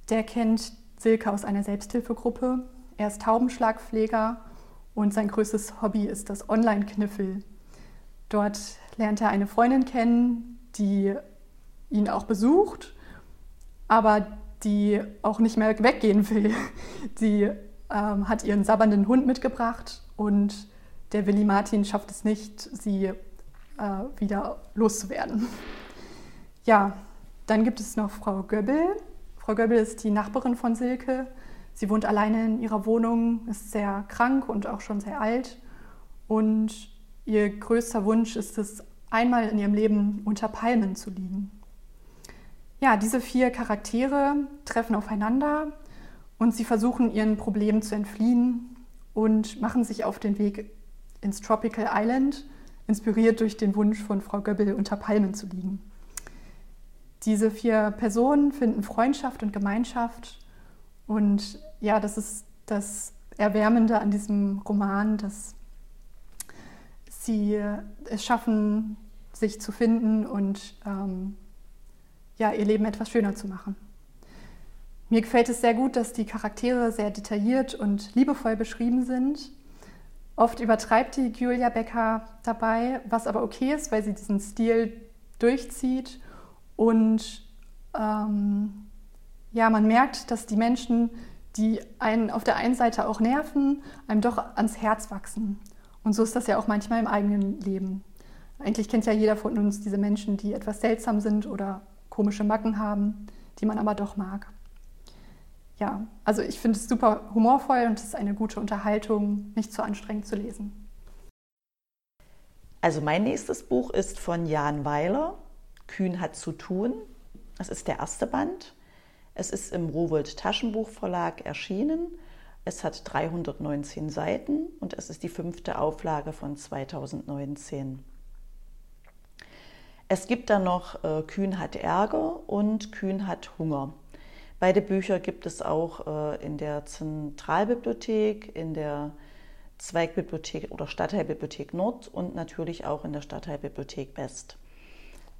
Der 0.08 0.22
kennt 0.22 0.72
Silke 0.98 1.30
aus 1.30 1.44
einer 1.44 1.62
Selbsthilfegruppe. 1.62 2.64
Er 2.96 3.08
ist 3.08 3.20
Taubenschlagpfleger 3.20 4.40
und 4.94 5.12
sein 5.12 5.28
größtes 5.28 5.82
Hobby 5.82 6.06
ist 6.06 6.30
das 6.30 6.48
Online-Kniffel. 6.48 7.44
Dort 8.30 8.58
lernt 8.96 9.20
er 9.20 9.28
eine 9.28 9.46
Freundin 9.46 9.84
kennen, 9.84 10.58
die 10.76 11.14
ihn 11.90 12.08
auch 12.08 12.24
besucht, 12.24 12.94
aber 13.88 14.26
die 14.64 15.02
auch 15.20 15.38
nicht 15.38 15.58
mehr 15.58 15.78
weggehen 15.82 16.30
will. 16.30 16.54
Sie 17.16 17.50
ähm, 17.92 18.28
hat 18.28 18.44
ihren 18.44 18.64
sabbernden 18.64 19.08
Hund 19.08 19.26
mitgebracht 19.26 20.02
und 20.16 20.68
der 21.12 21.26
Willi 21.26 21.44
Martin 21.44 21.84
schafft 21.84 22.10
es 22.10 22.24
nicht, 22.24 22.60
sie 22.60 23.06
äh, 23.06 23.14
wieder 24.18 24.58
loszuwerden. 24.74 25.48
Ja, 26.64 26.92
dann 27.46 27.64
gibt 27.64 27.80
es 27.80 27.96
noch 27.96 28.10
Frau 28.10 28.42
Göbbel. 28.42 28.96
Frau 29.36 29.54
Göbbel 29.54 29.78
ist 29.78 30.04
die 30.04 30.10
Nachbarin 30.10 30.54
von 30.56 30.76
Silke. 30.76 31.26
Sie 31.72 31.88
wohnt 31.88 32.04
alleine 32.04 32.44
in 32.44 32.60
ihrer 32.60 32.86
Wohnung, 32.86 33.48
ist 33.48 33.72
sehr 33.72 34.04
krank 34.08 34.48
und 34.48 34.66
auch 34.66 34.80
schon 34.80 35.00
sehr 35.00 35.20
alt. 35.20 35.58
Und 36.28 36.90
ihr 37.24 37.48
größter 37.58 38.04
Wunsch 38.04 38.36
ist 38.36 38.58
es, 38.58 38.84
einmal 39.10 39.48
in 39.48 39.58
ihrem 39.58 39.74
Leben 39.74 40.22
unter 40.24 40.46
Palmen 40.46 40.94
zu 40.94 41.10
liegen. 41.10 41.50
Ja, 42.78 42.96
diese 42.96 43.20
vier 43.20 43.50
Charaktere 43.50 44.36
treffen 44.64 44.94
aufeinander 44.94 45.72
und 46.40 46.54
sie 46.54 46.64
versuchen 46.64 47.12
ihren 47.12 47.36
Problemen 47.36 47.82
zu 47.82 47.94
entfliehen 47.94 48.74
und 49.12 49.60
machen 49.60 49.84
sich 49.84 50.04
auf 50.04 50.18
den 50.18 50.38
Weg 50.38 50.70
ins 51.20 51.42
Tropical 51.42 51.90
Island, 51.92 52.46
inspiriert 52.86 53.40
durch 53.40 53.58
den 53.58 53.76
Wunsch 53.76 54.02
von 54.02 54.22
Frau 54.22 54.40
Göbbel 54.40 54.72
unter 54.72 54.96
Palmen 54.96 55.34
zu 55.34 55.46
liegen. 55.46 55.82
Diese 57.24 57.50
vier 57.50 57.90
Personen 57.90 58.52
finden 58.52 58.82
Freundschaft 58.82 59.42
und 59.42 59.52
Gemeinschaft. 59.52 60.38
Und 61.06 61.60
ja, 61.78 62.00
das 62.00 62.16
ist 62.16 62.46
das 62.64 63.12
Erwärmende 63.36 64.00
an 64.00 64.10
diesem 64.10 64.60
Roman, 64.60 65.18
dass 65.18 65.54
sie 67.10 67.60
es 68.06 68.24
schaffen, 68.24 68.96
sich 69.34 69.60
zu 69.60 69.72
finden 69.72 70.24
und 70.24 70.74
ähm, 70.86 71.36
ja, 72.38 72.50
ihr 72.52 72.64
Leben 72.64 72.86
etwas 72.86 73.10
schöner 73.10 73.34
zu 73.34 73.46
machen. 73.46 73.76
Mir 75.10 75.22
gefällt 75.22 75.48
es 75.48 75.60
sehr 75.60 75.74
gut, 75.74 75.96
dass 75.96 76.12
die 76.12 76.24
Charaktere 76.24 76.92
sehr 76.92 77.10
detailliert 77.10 77.74
und 77.74 78.14
liebevoll 78.14 78.56
beschrieben 78.56 79.04
sind. 79.04 79.50
Oft 80.36 80.60
übertreibt 80.60 81.16
die 81.16 81.32
Julia 81.36 81.68
Becker 81.68 82.24
dabei, 82.44 83.00
was 83.08 83.26
aber 83.26 83.42
okay 83.42 83.74
ist, 83.74 83.90
weil 83.90 84.04
sie 84.04 84.14
diesen 84.14 84.40
Stil 84.40 84.92
durchzieht 85.40 86.20
und 86.76 87.42
ähm, 87.98 88.86
ja, 89.52 89.68
man 89.68 89.86
merkt, 89.86 90.30
dass 90.30 90.46
die 90.46 90.56
Menschen, 90.56 91.10
die 91.56 91.80
einen 91.98 92.30
auf 92.30 92.44
der 92.44 92.56
einen 92.56 92.76
Seite 92.76 93.08
auch 93.08 93.20
nerven, 93.20 93.82
einem 94.06 94.20
doch 94.20 94.38
ans 94.54 94.80
Herz 94.80 95.10
wachsen. 95.10 95.58
Und 96.04 96.14
so 96.14 96.22
ist 96.22 96.36
das 96.36 96.46
ja 96.46 96.56
auch 96.56 96.68
manchmal 96.68 97.00
im 97.00 97.06
eigenen 97.06 97.60
Leben. 97.60 98.04
Eigentlich 98.60 98.88
kennt 98.88 99.06
ja 99.06 99.12
jeder 99.12 99.36
von 99.36 99.58
uns 99.58 99.80
diese 99.80 99.98
Menschen, 99.98 100.36
die 100.36 100.54
etwas 100.54 100.80
seltsam 100.80 101.20
sind 101.20 101.46
oder 101.46 101.82
komische 102.08 102.44
Macken 102.44 102.78
haben, 102.78 103.26
die 103.58 103.66
man 103.66 103.78
aber 103.78 103.94
doch 103.94 104.16
mag. 104.16 104.46
Ja, 105.80 106.06
also 106.24 106.42
ich 106.42 106.60
finde 106.60 106.78
es 106.78 106.86
super 106.88 107.30
humorvoll 107.34 107.86
und 107.86 107.98
es 107.98 108.04
ist 108.04 108.14
eine 108.14 108.34
gute 108.34 108.60
Unterhaltung, 108.60 109.52
nicht 109.56 109.72
zu 109.72 109.82
anstrengend 109.82 110.26
zu 110.26 110.36
lesen. 110.36 110.88
Also 112.82 113.00
mein 113.00 113.24
nächstes 113.24 113.62
Buch 113.62 113.90
ist 113.90 114.20
von 114.20 114.44
Jan 114.44 114.84
Weiler, 114.84 115.38
Kühn 115.86 116.20
hat 116.20 116.36
zu 116.36 116.52
tun. 116.52 116.94
Das 117.56 117.70
ist 117.70 117.88
der 117.88 117.98
erste 117.98 118.26
Band. 118.26 118.74
Es 119.34 119.50
ist 119.50 119.72
im 119.72 119.88
Rowold 119.88 120.36
Taschenbuchverlag 120.36 121.46
erschienen. 121.46 122.08
Es 122.66 122.84
hat 122.84 123.02
319 123.10 124.10
Seiten 124.10 124.66
und 124.80 124.92
es 124.92 125.08
ist 125.08 125.22
die 125.22 125.30
fünfte 125.30 125.78
Auflage 125.78 126.34
von 126.34 126.58
2019. 126.58 128.04
Es 130.08 130.26
gibt 130.26 130.50
dann 130.50 130.64
noch 130.64 131.02
äh, 131.04 131.22
Kühn 131.22 131.58
hat 131.58 131.74
Ärger 131.76 132.48
und 132.48 132.92
Kühn 132.92 133.26
hat 133.26 133.58
Hunger. 133.58 133.94
Beide 134.60 134.82
Bücher 134.82 135.20
gibt 135.20 135.46
es 135.46 135.62
auch 135.62 136.06
äh, 136.06 136.44
in 136.44 136.58
der 136.58 136.84
Zentralbibliothek, 136.84 138.54
in 138.54 138.74
der 138.74 139.12
Zweigbibliothek 139.78 140.70
oder 140.70 140.86
Stadtteilbibliothek 140.86 141.72
Nord 141.72 142.08
und 142.08 142.34
natürlich 142.34 142.84
auch 142.84 143.06
in 143.06 143.14
der 143.14 143.22
Stadtteilbibliothek 143.22 144.18
West. 144.18 144.58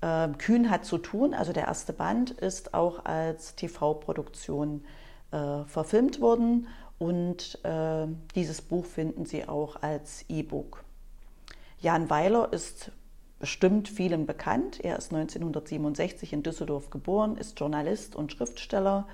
Ähm, 0.01 0.39
Kühn 0.39 0.71
hat 0.71 0.87
zu 0.87 0.97
tun, 0.97 1.35
also 1.35 1.53
der 1.53 1.67
erste 1.67 1.93
Band, 1.93 2.31
ist 2.31 2.73
auch 2.73 3.05
als 3.05 3.55
TV-Produktion 3.57 4.87
äh, 5.33 5.65
verfilmt 5.67 6.23
worden 6.23 6.69
und 6.99 7.63
äh, 7.63 8.07
dieses 8.35 8.63
Buch 8.63 8.87
finden 8.87 9.27
Sie 9.27 9.47
auch 9.47 9.83
als 9.83 10.25
E-Book. 10.31 10.83
Jan 11.79 12.09
Weiler 12.09 12.55
ist 12.55 12.91
bestimmt 13.41 13.89
vielen 13.89 14.27
bekannt. 14.27 14.79
Er 14.85 14.97
ist 14.97 15.13
1967 15.13 16.33
in 16.33 16.45
Düsseldorf 16.45 16.91
geboren, 16.91 17.37
ist 17.37 17.59
Journalist 17.59 18.15
und 18.15 18.31
Schriftsteller. 18.31 19.09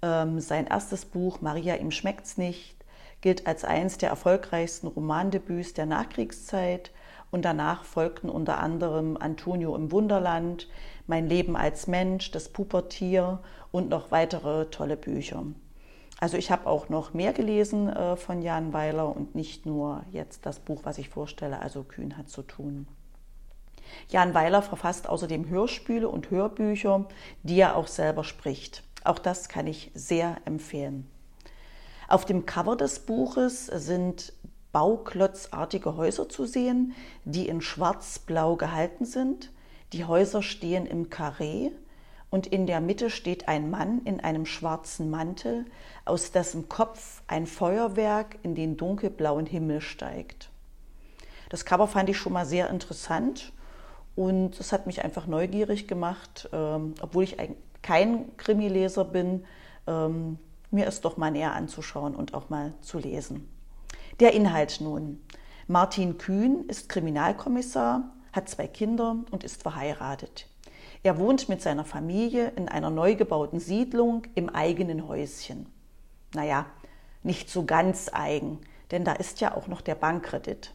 Ähm, 0.00 0.40
sein 0.40 0.66
erstes 0.66 1.04
Buch 1.04 1.42
Maria, 1.42 1.74
ihm 1.76 1.90
schmeckt's 1.90 2.38
nicht 2.38 2.76
gilt 3.20 3.46
als 3.46 3.64
eines 3.64 3.98
der 3.98 4.10
erfolgreichsten 4.10 4.86
Romandebüts 4.86 5.74
der 5.74 5.86
Nachkriegszeit 5.86 6.92
und 7.30 7.44
danach 7.44 7.84
folgten 7.84 8.28
unter 8.28 8.58
anderem 8.58 9.16
Antonio 9.16 9.74
im 9.74 9.90
Wunderland, 9.90 10.68
Mein 11.08 11.28
Leben 11.28 11.56
als 11.56 11.86
Mensch, 11.86 12.30
Das 12.30 12.48
Pubertier 12.48 13.40
und 13.72 13.88
noch 13.88 14.10
weitere 14.10 14.66
tolle 14.66 14.96
Bücher. 14.96 15.44
Also 16.20 16.36
ich 16.36 16.50
habe 16.50 16.66
auch 16.66 16.88
noch 16.88 17.14
mehr 17.14 17.32
gelesen 17.32 17.88
äh, 17.88 18.16
von 18.16 18.42
Jan 18.42 18.72
Weiler 18.72 19.14
und 19.14 19.34
nicht 19.34 19.66
nur 19.66 20.04
jetzt 20.12 20.46
das 20.46 20.60
Buch, 20.60 20.82
was 20.84 20.98
ich 20.98 21.08
vorstelle, 21.08 21.60
also 21.60 21.82
Kühn 21.82 22.16
hat 22.16 22.28
zu 22.28 22.42
tun. 22.42 22.86
Jan 24.08 24.34
Weiler 24.34 24.62
verfasst 24.62 25.08
außerdem 25.08 25.48
Hörspiele 25.48 26.08
und 26.08 26.30
Hörbücher, 26.30 27.06
die 27.42 27.58
er 27.58 27.76
auch 27.76 27.86
selber 27.86 28.24
spricht. 28.24 28.82
Auch 29.04 29.18
das 29.18 29.48
kann 29.48 29.66
ich 29.66 29.90
sehr 29.94 30.36
empfehlen. 30.44 31.08
Auf 32.08 32.24
dem 32.24 32.46
Cover 32.46 32.76
des 32.76 33.00
Buches 33.00 33.66
sind 33.66 34.32
bauklotzartige 34.72 35.96
Häuser 35.96 36.28
zu 36.28 36.44
sehen, 36.44 36.94
die 37.24 37.48
in 37.48 37.60
schwarz-blau 37.60 38.56
gehalten 38.56 39.04
sind. 39.04 39.50
Die 39.92 40.04
Häuser 40.04 40.42
stehen 40.42 40.86
im 40.86 41.08
Karree 41.08 41.70
und 42.30 42.46
in 42.46 42.66
der 42.66 42.80
Mitte 42.80 43.10
steht 43.10 43.48
ein 43.48 43.70
Mann 43.70 44.02
in 44.04 44.20
einem 44.20 44.46
schwarzen 44.46 45.08
Mantel, 45.10 45.64
aus 46.04 46.32
dessen 46.32 46.68
Kopf 46.68 47.22
ein 47.26 47.46
Feuerwerk 47.46 48.38
in 48.42 48.54
den 48.54 48.76
dunkelblauen 48.76 49.46
Himmel 49.46 49.80
steigt. 49.80 50.50
Das 51.48 51.64
Cover 51.64 51.86
fand 51.86 52.10
ich 52.10 52.18
schon 52.18 52.32
mal 52.32 52.46
sehr 52.46 52.68
interessant 52.68 53.52
und 54.16 54.58
es 54.58 54.72
hat 54.72 54.86
mich 54.86 55.04
einfach 55.04 55.26
neugierig 55.26 55.86
gemacht, 55.86 56.48
ähm, 56.52 56.94
obwohl 57.00 57.24
ich 57.24 57.36
kein 57.82 58.36
Krimileser 58.38 59.04
bin, 59.04 59.44
ähm, 59.86 60.38
mir 60.70 60.86
es 60.86 61.02
doch 61.02 61.16
mal 61.16 61.30
näher 61.30 61.52
anzuschauen 61.52 62.16
und 62.16 62.34
auch 62.34 62.48
mal 62.48 62.72
zu 62.80 62.98
lesen. 62.98 63.48
Der 64.18 64.32
Inhalt 64.32 64.80
nun. 64.80 65.20
Martin 65.68 66.16
Kühn 66.16 66.64
ist 66.68 66.88
Kriminalkommissar, 66.88 68.10
hat 68.32 68.48
zwei 68.48 68.66
Kinder 68.66 69.16
und 69.30 69.44
ist 69.44 69.62
verheiratet. 69.62 70.48
Er 71.02 71.18
wohnt 71.18 71.48
mit 71.48 71.60
seiner 71.60 71.84
Familie 71.84 72.52
in 72.56 72.68
einer 72.68 72.90
neu 72.90 73.14
gebauten 73.14 73.60
Siedlung 73.60 74.22
im 74.34 74.48
eigenen 74.48 75.06
Häuschen. 75.06 75.66
Naja, 76.34 76.66
nicht 77.22 77.50
so 77.50 77.64
ganz 77.64 78.10
eigen, 78.12 78.60
denn 78.90 79.04
da 79.04 79.12
ist 79.12 79.40
ja 79.40 79.54
auch 79.54 79.68
noch 79.68 79.82
der 79.82 79.94
Bankkredit. 79.94 80.72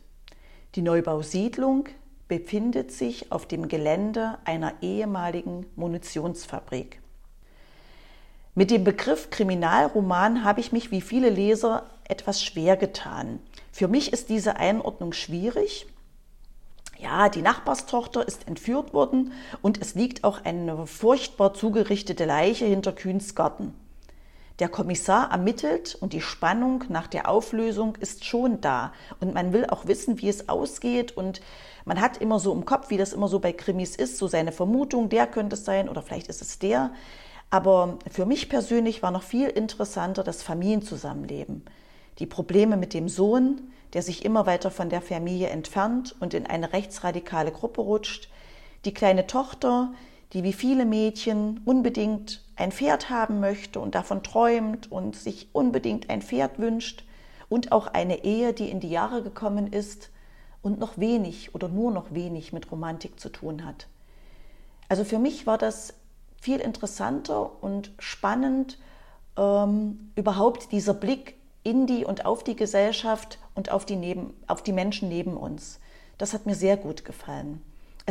Die 0.76 0.82
Neubausiedlung 0.82 1.90
befindet 2.32 2.94
sich 2.94 3.30
auf 3.30 3.46
dem 3.46 3.68
Gelände 3.68 4.38
einer 4.46 4.76
ehemaligen 4.80 5.66
Munitionsfabrik. 5.76 7.02
Mit 8.56 8.72
dem 8.72 8.86
Begriff 8.86 9.30
Kriminalroman 9.32 10.46
habe 10.46 10.62
ich 10.62 10.72
mich 10.72 10.92
wie 10.92 11.02
viele 11.02 11.30
Leser 11.30 11.90
etwas 12.06 12.42
schwer 12.42 12.78
getan. 12.78 13.40
Für 13.74 13.90
mich 13.90 14.14
ist 14.14 14.30
diese 14.30 14.56
Einordnung 14.56 15.12
schwierig, 15.12 15.88
ja, 17.00 17.28
die 17.28 17.42
Nachbarstochter 17.42 18.26
ist 18.26 18.48
entführt 18.48 18.94
worden 18.94 19.34
und 19.62 19.82
es 19.82 19.96
liegt 19.96 20.24
auch 20.24 20.46
eine 20.46 20.88
furchtbar 20.88 21.54
zugerichtete 21.54 22.24
Leiche 22.24 22.64
hinter 22.66 22.94
Kühns 22.94 23.36
Garten. 23.36 23.74
Der 24.62 24.70
Kommissar 24.70 25.32
ermittelt 25.32 25.98
und 26.00 26.14
die 26.14 26.22
Spannung 26.22 26.84
nach 26.88 27.08
der 27.08 27.28
Auflösung 27.28 27.96
ist 27.96 28.26
schon 28.26 28.62
da. 28.62 28.94
Und 29.20 29.34
man 29.34 29.54
will 29.54 29.66
auch 29.66 29.88
wissen, 29.88 30.22
wie 30.22 30.30
es 30.30 30.50
ausgeht. 30.50 31.18
Und 31.18 31.42
man 31.84 32.00
hat 32.00 32.18
immer 32.18 32.40
so 32.40 32.54
im 32.54 32.64
Kopf, 32.64 32.92
wie 32.92 32.98
das 32.98 33.12
immer 33.12 33.28
so 33.28 33.40
bei 33.40 33.54
Krimis 33.54 33.96
ist, 33.96 34.20
so 34.20 34.28
seine 34.28 34.52
Vermutung, 34.52 35.10
der 35.10 35.26
könnte 35.26 35.56
es 35.56 35.66
sein 35.66 35.90
oder 35.90 36.04
vielleicht 36.04 36.28
ist 36.28 36.44
es 36.44 36.60
der. 36.60 36.92
Aber 37.50 37.98
für 38.12 38.28
mich 38.28 38.50
persönlich 38.50 39.02
war 39.02 39.10
noch 39.10 39.24
viel 39.24 39.48
interessanter 39.48 40.24
das 40.24 40.44
Familienzusammenleben. 40.44 41.66
Die 42.20 42.28
Probleme 42.28 42.78
mit 42.78 42.94
dem 42.94 43.10
Sohn, 43.10 43.72
der 43.94 44.04
sich 44.04 44.24
immer 44.24 44.46
weiter 44.46 44.70
von 44.70 44.90
der 44.90 45.02
Familie 45.02 45.50
entfernt 45.50 46.16
und 46.20 46.36
in 46.36 46.46
eine 46.46 46.72
rechtsradikale 46.72 47.52
Gruppe 47.52 47.82
rutscht, 47.82 48.30
die 48.86 48.94
kleine 48.94 49.26
Tochter, 49.26 49.92
die 50.34 50.44
wie 50.44 50.54
viele 50.54 50.86
Mädchen 50.86 51.62
unbedingt 51.66 52.44
ein 52.56 52.72
Pferd 52.72 53.10
haben 53.10 53.40
möchte 53.40 53.80
und 53.80 53.96
davon 53.96 54.24
träumt 54.24 54.92
und 54.92 55.16
sich 55.16 55.50
unbedingt 55.54 56.10
ein 56.10 56.22
Pferd 56.22 56.60
wünscht, 56.60 57.04
und 57.52 57.74
auch 57.74 57.88
eine 57.88 58.24
Ehe, 58.24 58.54
die 58.54 58.70
in 58.70 58.80
die 58.80 58.90
Jahre 58.90 59.22
gekommen 59.22 59.68
ist 59.68 60.10
und 60.62 60.80
noch 60.80 60.98
wenig 60.98 61.54
oder 61.54 61.68
nur 61.68 61.92
noch 61.92 62.14
wenig 62.14 62.54
mit 62.54 62.72
Romantik 62.72 63.20
zu 63.20 63.28
tun 63.28 63.66
hat. 63.66 63.88
Also 64.88 65.04
für 65.04 65.20
mich 65.20 65.46
war 65.46 65.58
das 65.58 65.94
viel 66.40 66.62
interessanter 66.62 67.62
und 67.62 67.92
spannend, 68.00 68.80
ähm, 69.38 70.12
überhaupt 70.16 70.72
dieser 70.72 70.94
Blick 70.94 71.36
in 71.64 71.88
die 71.88 72.06
und 72.06 72.26
auf 72.26 72.42
die 72.46 72.56
Gesellschaft 72.56 73.38
und 73.54 73.70
auf 73.70 73.86
die, 73.86 73.98
neben, 73.98 74.34
auf 74.48 74.64
die 74.64 74.72
Menschen 74.72 75.10
neben 75.10 75.36
uns. 75.36 75.82
Das 76.18 76.34
hat 76.34 76.46
mir 76.46 76.56
sehr 76.56 76.78
gut 76.78 77.04
gefallen. 77.04 77.62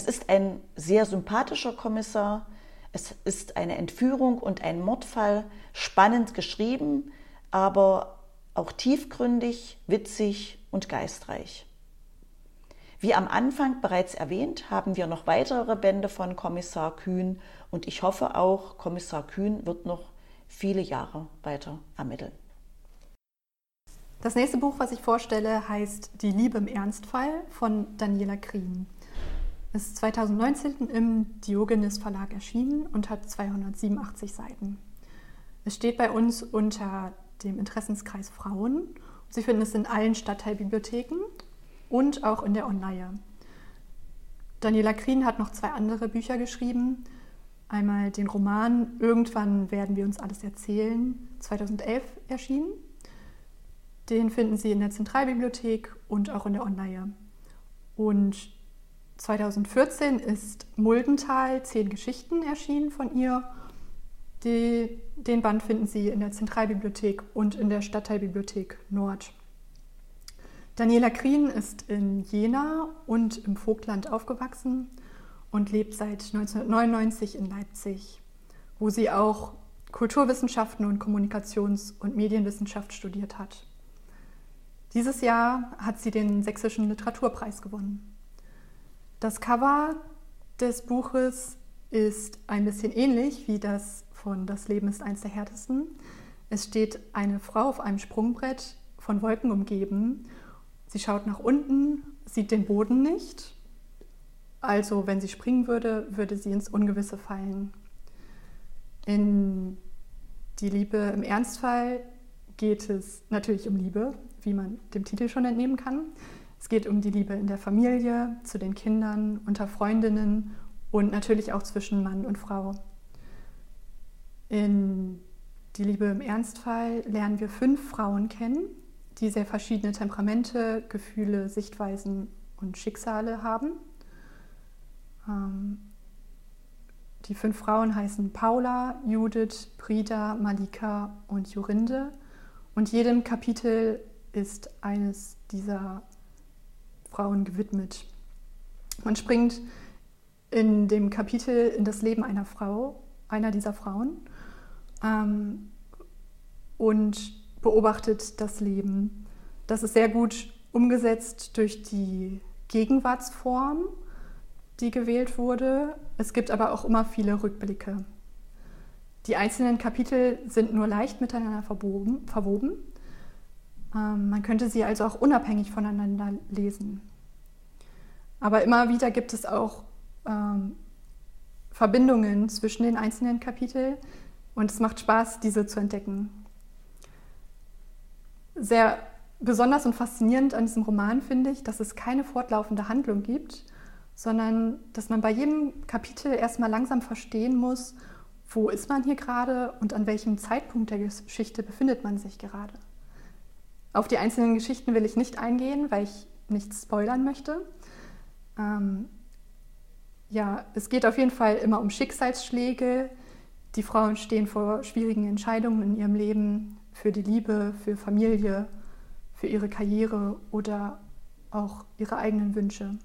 Es 0.01 0.07
ist 0.07 0.31
ein 0.31 0.63
sehr 0.77 1.05
sympathischer 1.05 1.75
Kommissar. 1.75 2.47
Es 2.91 3.15
ist 3.25 3.59
eine 3.59 3.77
Entführung 3.77 4.39
und 4.39 4.63
ein 4.63 4.81
Mordfall, 4.81 5.45
spannend 5.75 6.33
geschrieben, 6.33 7.13
aber 7.51 8.21
auch 8.55 8.73
tiefgründig, 8.73 9.77
witzig 9.89 10.59
und 10.71 10.89
geistreich. 10.89 11.67
Wie 12.99 13.13
am 13.13 13.29
Anfang 13.29 13.83
bereits 13.83 14.15
erwähnt, 14.15 14.71
haben 14.71 14.97
wir 14.97 15.07
noch 15.07 15.27
weitere 15.27 15.77
Bände 15.77 16.09
von 16.09 16.35
Kommissar 16.35 16.97
Kühn 16.97 17.39
und 17.71 17.87
ich 17.87 18.03
hoffe 18.03 18.37
auch, 18.37 18.79
Kommissar 18.79 19.27
Kühn 19.27 19.67
wird 19.67 19.85
noch 19.85 20.13
viele 20.49 20.81
Jahre 20.81 21.27
weiter 21.43 21.79
ermitteln. 21.99 22.33
Das 24.23 24.35
nächste 24.35 24.57
Buch, 24.57 24.77
was 24.79 24.93
ich 24.93 25.03
vorstelle, 25.03 25.69
heißt 25.69 26.13
Die 26.23 26.31
Liebe 26.31 26.57
im 26.57 26.69
Ernstfall 26.69 27.43
von 27.51 27.99
Daniela 27.99 28.39
Krien. 28.39 28.87
Ist 29.73 29.97
2019 29.97 30.89
im 30.89 31.41
Diogenes 31.41 31.99
Verlag 31.99 32.33
erschienen 32.33 32.87
und 32.87 33.09
hat 33.09 33.31
287 33.31 34.33
Seiten. 34.33 34.79
Es 35.65 35.77
steht 35.77 35.97
bei 35.97 36.11
uns 36.11 36.43
unter 36.43 37.13
dem 37.45 37.59
Interessenskreis 37.59 38.31
Frauen. 38.31 38.89
Sie 39.29 39.43
finden 39.43 39.63
es 39.63 39.75
in 39.75 39.87
allen 39.87 40.15
Stadtteilbibliotheken 40.15 41.21
und 41.89 42.25
auch 42.25 42.43
in 42.43 42.55
der 42.55 42.67
Online. 42.67 43.21
Daniela 44.61 44.93
Krien 44.93 45.25
hat 45.25 45.39
noch 45.39 45.51
zwei 45.51 45.69
andere 45.69 46.09
Bücher 46.09 46.37
geschrieben. 46.37 47.05
Einmal 47.69 48.11
den 48.11 48.27
Roman 48.27 48.99
Irgendwann 48.99 49.71
werden 49.71 49.95
wir 49.97 50.05
uns 50.05 50.19
alles 50.19 50.43
erzählen, 50.43 51.29
2011 51.39 52.03
erschienen 52.29 52.73
den 54.11 54.31
finden 54.31 54.57
Sie 54.57 54.73
in 54.73 54.81
der 54.81 54.91
Zentralbibliothek 54.91 55.95
und 56.09 56.31
auch 56.31 56.45
in 56.45 56.55
der 56.55 56.63
Online. 56.63 57.13
Und 57.97 58.51
2014 59.21 60.19
ist 60.19 60.67
Muldental 60.77 61.63
Zehn 61.63 61.91
Geschichten 61.91 62.43
erschienen 62.43 62.91
von 62.91 63.15
ihr. 63.15 63.45
Die, 64.45 64.99
den 65.17 65.43
Band 65.43 65.63
finden 65.63 65.87
Sie 65.87 66.09
in 66.09 66.21
der 66.21 66.33
Zentralbibliothek 66.33 67.23
und 67.35 67.55
in 67.55 67.69
der 67.69 67.83
Stadtteilbibliothek 67.83 68.79
Nord. 68.89 69.35
Daniela 70.77 71.11
Krien 71.11 71.51
ist 71.51 71.83
in 71.91 72.21
Jena 72.21 72.89
und 73.07 73.45
im 73.45 73.57
Vogtland 73.57 74.11
aufgewachsen 74.11 74.89
und 75.51 75.71
lebt 75.71 75.93
seit 75.93 76.33
1999 76.33 77.37
in 77.37 77.45
Leipzig, 77.45 78.23
wo 78.79 78.89
sie 78.89 79.11
auch 79.11 79.53
Kulturwissenschaften 79.93 80.87
und 80.87 80.99
Kommunikations- 80.99 81.93
und 82.01 82.17
Medienwissenschaft 82.17 82.95
studiert 82.95 83.39
hat. 83.39 83.67
Dieses 84.95 85.21
Jahr 85.21 85.73
hat 85.77 86.01
sie 86.01 86.11
den 86.11 86.43
Sächsischen 86.43 86.89
Literaturpreis 86.89 87.61
gewonnen. 87.61 88.10
Das 89.21 89.43
Cover 89.43 89.97
des 90.61 90.81
Buches 90.81 91.59
ist 91.91 92.39
ein 92.47 92.65
bisschen 92.65 92.91
ähnlich 92.91 93.47
wie 93.49 93.59
das 93.59 94.05
von 94.13 94.47
Das 94.47 94.69
Leben 94.69 94.89
ist 94.89 95.03
eins 95.03 95.21
der 95.21 95.31
härtesten. 95.31 95.89
Es 96.49 96.65
steht 96.65 97.01
eine 97.13 97.39
Frau 97.39 97.69
auf 97.69 97.81
einem 97.81 97.99
Sprungbrett 97.99 98.77
von 98.99 99.21
Wolken 99.21 99.51
umgeben. 99.51 100.25
Sie 100.87 100.99
schaut 100.99 101.27
nach 101.27 101.39
unten, 101.39 102.03
sieht 102.25 102.51
den 102.51 102.65
Boden 102.65 103.03
nicht. 103.03 103.55
Also 104.63 105.07
wenn 105.07 105.21
sie 105.21 105.29
springen 105.29 105.69
würde, 105.69 106.07
würde 106.11 106.39
sie 106.39 106.51
ins 106.51 106.71
Ungewisse 106.71 107.19
fallen. 107.19 107.75
In 109.05 109.77
Die 110.61 110.71
Liebe 110.71 110.97
im 110.97 111.23
Ernstfall 111.23 112.01
geht 112.57 112.89
es 112.89 113.23
natürlich 113.29 113.69
um 113.69 113.77
Liebe, 113.77 114.15
wie 114.41 114.55
man 114.55 114.79
dem 114.95 115.05
Titel 115.05 115.29
schon 115.29 115.45
entnehmen 115.45 115.77
kann. 115.77 116.07
Es 116.61 116.69
geht 116.69 116.87
um 116.87 117.01
die 117.01 117.11
Liebe 117.11 117.33
in 117.33 117.47
der 117.47 117.57
Familie, 117.57 118.37
zu 118.45 118.59
den 118.59 118.75
Kindern, 118.75 119.41
unter 119.47 119.67
Freundinnen 119.67 120.55
und 120.91 121.11
natürlich 121.11 121.55
auch 121.55 121.63
zwischen 121.63 122.03
Mann 122.03 122.27
und 122.27 122.37
Frau. 122.37 122.75
In 124.49 125.21
Die 125.77 125.85
Liebe 125.85 126.05
im 126.07 126.21
Ernstfall 126.21 127.03
lernen 127.07 127.41
wir 127.41 127.49
fünf 127.49 127.89
Frauen 127.89 128.29
kennen, 128.29 128.67
die 129.19 129.31
sehr 129.31 129.47
verschiedene 129.47 129.93
Temperamente, 129.93 130.85
Gefühle, 130.89 131.49
Sichtweisen 131.49 132.29
und 132.57 132.77
Schicksale 132.77 133.43
haben. 133.43 133.73
Ähm, 135.29 135.79
die 137.27 137.35
fünf 137.35 137.57
Frauen 137.57 137.95
heißen 137.95 138.33
Paula, 138.33 139.01
Judith, 139.07 139.71
Brida, 139.79 140.35
Malika 140.35 141.17
und 141.29 141.53
Jorinde. 141.55 142.13
Und 142.75 142.93
jedem 142.93 143.25
Kapitel 143.25 144.01
ist 144.33 144.71
eines 144.83 145.37
dieser 145.51 146.03
Frauen 147.11 147.45
gewidmet. 147.45 148.07
Man 149.05 149.17
springt 149.17 149.61
in 150.51 150.89
dem 150.89 151.11
Kapitel 151.11 151.69
in 151.69 151.85
das 151.85 152.03
Leben 152.03 152.25
einer 152.25 152.45
Frau, 152.45 153.03
einer 153.29 153.51
dieser 153.51 153.73
Frauen, 153.73 154.19
ähm, 155.03 155.71
und 156.79 157.35
beobachtet 157.61 158.41
das 158.41 158.61
Leben. 158.61 159.27
Das 159.67 159.83
ist 159.83 159.95
sehr 159.95 160.09
gut 160.09 160.53
umgesetzt 160.73 161.57
durch 161.57 161.83
die 161.83 162.41
Gegenwartsform, 162.69 163.85
die 164.81 164.91
gewählt 164.91 165.37
wurde. 165.39 165.95
Es 166.17 166.33
gibt 166.33 166.51
aber 166.51 166.73
auch 166.73 166.85
immer 166.85 167.05
viele 167.05 167.43
Rückblicke. 167.43 168.05
Die 169.27 169.37
einzelnen 169.37 169.79
Kapitel 169.79 170.39
sind 170.49 170.73
nur 170.73 170.87
leicht 170.87 171.21
miteinander 171.21 171.63
verwoben. 171.63 172.27
verwoben. 172.27 172.73
Ähm, 173.95 174.31
man 174.31 174.43
könnte 174.43 174.71
sie 174.71 174.85
also 174.85 175.05
auch 175.05 175.21
unabhängig 175.21 175.71
voneinander 175.71 176.35
lesen. 176.51 177.01
Aber 178.41 178.63
immer 178.63 178.89
wieder 178.89 179.11
gibt 179.11 179.33
es 179.33 179.45
auch 179.45 179.85
ähm, 180.27 180.77
Verbindungen 181.71 182.49
zwischen 182.49 182.85
den 182.85 182.97
einzelnen 182.97 183.41
Kapiteln 183.41 183.97
und 184.55 184.71
es 184.71 184.81
macht 184.81 185.01
Spaß, 185.01 185.41
diese 185.41 185.67
zu 185.67 185.81
entdecken. 185.81 186.31
Sehr 188.55 188.99
besonders 189.41 189.87
und 189.87 189.95
faszinierend 189.95 190.55
an 190.55 190.67
diesem 190.67 190.83
Roman 190.83 191.23
finde 191.23 191.51
ich, 191.51 191.65
dass 191.65 191.81
es 191.81 191.95
keine 191.95 192.25
fortlaufende 192.25 192.89
Handlung 192.89 193.23
gibt, 193.23 193.65
sondern 194.15 194.79
dass 194.93 195.09
man 195.09 195.21
bei 195.21 195.31
jedem 195.31 195.87
Kapitel 195.87 196.33
erstmal 196.33 196.69
langsam 196.69 197.01
verstehen 197.01 197.57
muss, 197.57 197.95
wo 198.51 198.69
ist 198.69 198.89
man 198.89 199.05
hier 199.05 199.15
gerade 199.15 199.73
und 199.81 199.95
an 199.95 200.07
welchem 200.07 200.37
Zeitpunkt 200.37 200.91
der 200.91 200.99
Geschichte 200.99 201.63
befindet 201.63 202.05
man 202.05 202.19
sich 202.19 202.39
gerade. 202.39 202.75
Auf 203.93 204.09
die 204.09 204.19
einzelnen 204.19 204.55
Geschichten 204.55 204.95
will 204.95 205.05
ich 205.05 205.17
nicht 205.17 205.39
eingehen, 205.39 205.91
weil 205.91 206.05
ich 206.05 206.27
nichts 206.49 206.83
spoilern 206.83 207.25
möchte. 207.25 207.67
Ähm, 208.59 209.09
ja, 210.29 210.65
es 210.75 210.89
geht 210.89 211.07
auf 211.07 211.19
jeden 211.19 211.31
Fall 211.31 211.57
immer 211.57 211.81
um 211.81 211.91
Schicksalsschläge. 211.91 213.11
Die 213.75 213.83
Frauen 213.83 214.17
stehen 214.17 214.47
vor 214.47 214.85
schwierigen 214.85 215.27
Entscheidungen 215.29 215.83
in 215.83 215.97
ihrem 215.97 216.15
Leben 216.15 216.77
für 216.93 217.13
die 217.13 217.23
Liebe, 217.23 217.75
für 217.85 217.97
Familie, 217.97 218.69
für 219.35 219.47
ihre 219.47 219.69
Karriere 219.69 220.41
oder 220.51 221.01
auch 221.51 221.85
ihre 221.99 222.17
eigenen 222.17 222.55
Wünsche. 222.55 222.99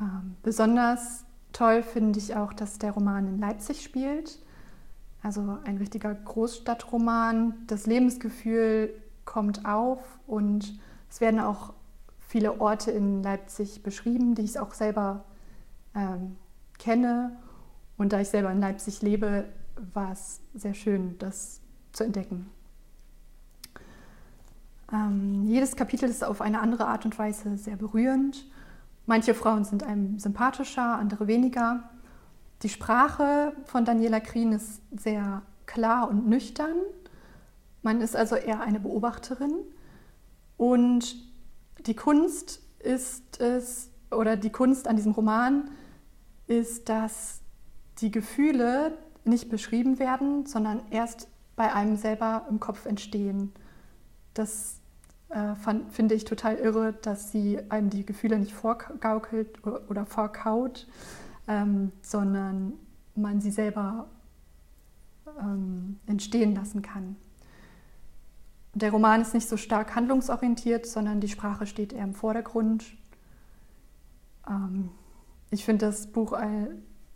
Ähm, 0.00 0.36
besonders 0.42 1.24
toll 1.52 1.82
finde 1.82 2.18
ich 2.18 2.34
auch, 2.34 2.52
dass 2.52 2.78
der 2.78 2.92
Roman 2.92 3.26
in 3.26 3.38
Leipzig 3.38 3.82
spielt. 3.82 4.38
Also 5.22 5.58
ein 5.64 5.76
richtiger 5.76 6.14
Großstadtroman. 6.14 7.54
Das 7.66 7.86
Lebensgefühl 7.86 8.92
kommt 9.24 9.64
auf 9.64 10.00
und 10.26 10.78
es 11.08 11.20
werden 11.20 11.38
auch 11.38 11.74
viele 12.18 12.60
Orte 12.60 12.90
in 12.90 13.22
Leipzig 13.22 13.82
beschrieben, 13.82 14.34
die 14.34 14.42
ich 14.42 14.58
auch 14.58 14.74
selber 14.74 15.24
ähm, 15.94 16.36
kenne. 16.78 17.36
Und 17.96 18.12
da 18.12 18.20
ich 18.20 18.28
selber 18.28 18.50
in 18.50 18.60
Leipzig 18.60 19.02
lebe, 19.02 19.44
war 19.94 20.12
es 20.12 20.40
sehr 20.54 20.74
schön, 20.74 21.16
das 21.18 21.60
zu 21.92 22.04
entdecken. 22.04 22.50
Ähm, 24.92 25.44
jedes 25.46 25.76
Kapitel 25.76 26.08
ist 26.08 26.24
auf 26.24 26.40
eine 26.40 26.60
andere 26.60 26.86
Art 26.86 27.04
und 27.04 27.18
Weise 27.18 27.56
sehr 27.56 27.76
berührend. 27.76 28.46
Manche 29.06 29.34
Frauen 29.34 29.64
sind 29.64 29.82
einem 29.82 30.18
sympathischer, 30.18 30.96
andere 30.96 31.26
weniger. 31.26 31.90
Die 32.62 32.68
Sprache 32.68 33.52
von 33.64 33.84
Daniela 33.84 34.20
Krien 34.20 34.52
ist 34.52 34.80
sehr 34.96 35.42
klar 35.66 36.08
und 36.08 36.28
nüchtern. 36.28 36.76
Man 37.82 38.00
ist 38.00 38.14
also 38.14 38.36
eher 38.36 38.60
eine 38.60 38.78
Beobachterin. 38.78 39.52
Und 40.56 41.16
die 41.86 41.96
Kunst 41.96 42.60
ist 42.78 43.40
es, 43.40 43.90
oder 44.12 44.36
die 44.36 44.50
Kunst 44.50 44.86
an 44.86 44.94
diesem 44.94 45.12
Roman 45.12 45.70
ist, 46.46 46.88
dass 46.88 47.40
die 47.98 48.12
Gefühle 48.12 48.96
nicht 49.24 49.50
beschrieben 49.50 49.98
werden, 49.98 50.46
sondern 50.46 50.82
erst 50.90 51.28
bei 51.56 51.72
einem 51.72 51.96
selber 51.96 52.46
im 52.48 52.60
Kopf 52.60 52.86
entstehen. 52.86 53.52
Das 54.34 54.78
äh, 55.30 55.54
finde 55.90 56.14
ich 56.14 56.24
total 56.24 56.56
irre, 56.56 56.92
dass 56.92 57.32
sie 57.32 57.58
einem 57.70 57.90
die 57.90 58.06
Gefühle 58.06 58.38
nicht 58.38 58.52
vorgaukelt 58.52 59.58
oder 59.88 60.06
vorkaut, 60.06 60.86
ähm, 61.48 61.92
sondern 62.02 62.74
man 63.14 63.40
sie 63.40 63.50
selber 63.50 64.08
ähm, 65.40 65.98
entstehen 66.06 66.54
lassen 66.54 66.82
kann. 66.82 67.16
Der 68.74 68.90
Roman 68.90 69.20
ist 69.20 69.34
nicht 69.34 69.48
so 69.48 69.56
stark 69.56 69.94
handlungsorientiert, 69.94 70.86
sondern 70.86 71.20
die 71.20 71.28
Sprache 71.28 71.66
steht 71.66 71.92
eher 71.92 72.04
im 72.04 72.14
Vordergrund. 72.14 72.84
Ähm, 74.48 74.90
ich 75.50 75.64
finde 75.64 75.86
das 75.86 76.06
Buch 76.06 76.32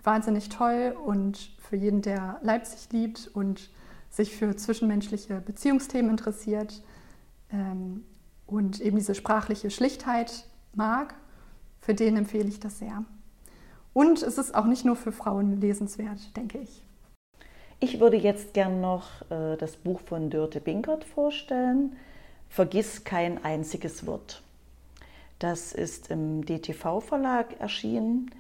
wahnsinnig 0.02 0.48
toll 0.50 0.96
und 1.04 1.56
für 1.58 1.76
jeden, 1.76 2.02
der 2.02 2.38
Leipzig 2.42 2.92
liebt 2.92 3.28
und 3.34 3.70
sich 4.10 4.36
für 4.36 4.54
zwischenmenschliche 4.56 5.40
Beziehungsthemen 5.40 6.10
interessiert 6.10 6.82
ähm, 7.50 8.04
und 8.46 8.80
eben 8.80 8.96
diese 8.96 9.14
sprachliche 9.14 9.70
Schlichtheit 9.70 10.46
mag, 10.74 11.14
für 11.80 11.94
den 11.94 12.16
empfehle 12.16 12.48
ich 12.48 12.60
das 12.60 12.78
sehr. 12.78 13.04
Und 13.96 14.22
es 14.22 14.36
ist 14.36 14.54
auch 14.54 14.66
nicht 14.66 14.84
nur 14.84 14.94
für 14.94 15.10
Frauen 15.10 15.58
lesenswert, 15.58 16.36
denke 16.36 16.58
ich. 16.58 16.82
Ich 17.80 17.98
würde 17.98 18.18
jetzt 18.18 18.52
gern 18.52 18.82
noch 18.82 19.22
äh, 19.30 19.56
das 19.56 19.76
Buch 19.76 20.00
von 20.00 20.28
Dörte 20.28 20.60
Binkert 20.60 21.02
vorstellen. 21.02 21.96
Vergiss 22.50 23.04
kein 23.04 23.42
einziges 23.42 24.06
Wort. 24.06 24.42
Das 25.38 25.72
ist 25.72 26.10
im 26.10 26.44
DTV-Verlag 26.44 27.58
erschienen. 27.58 28.30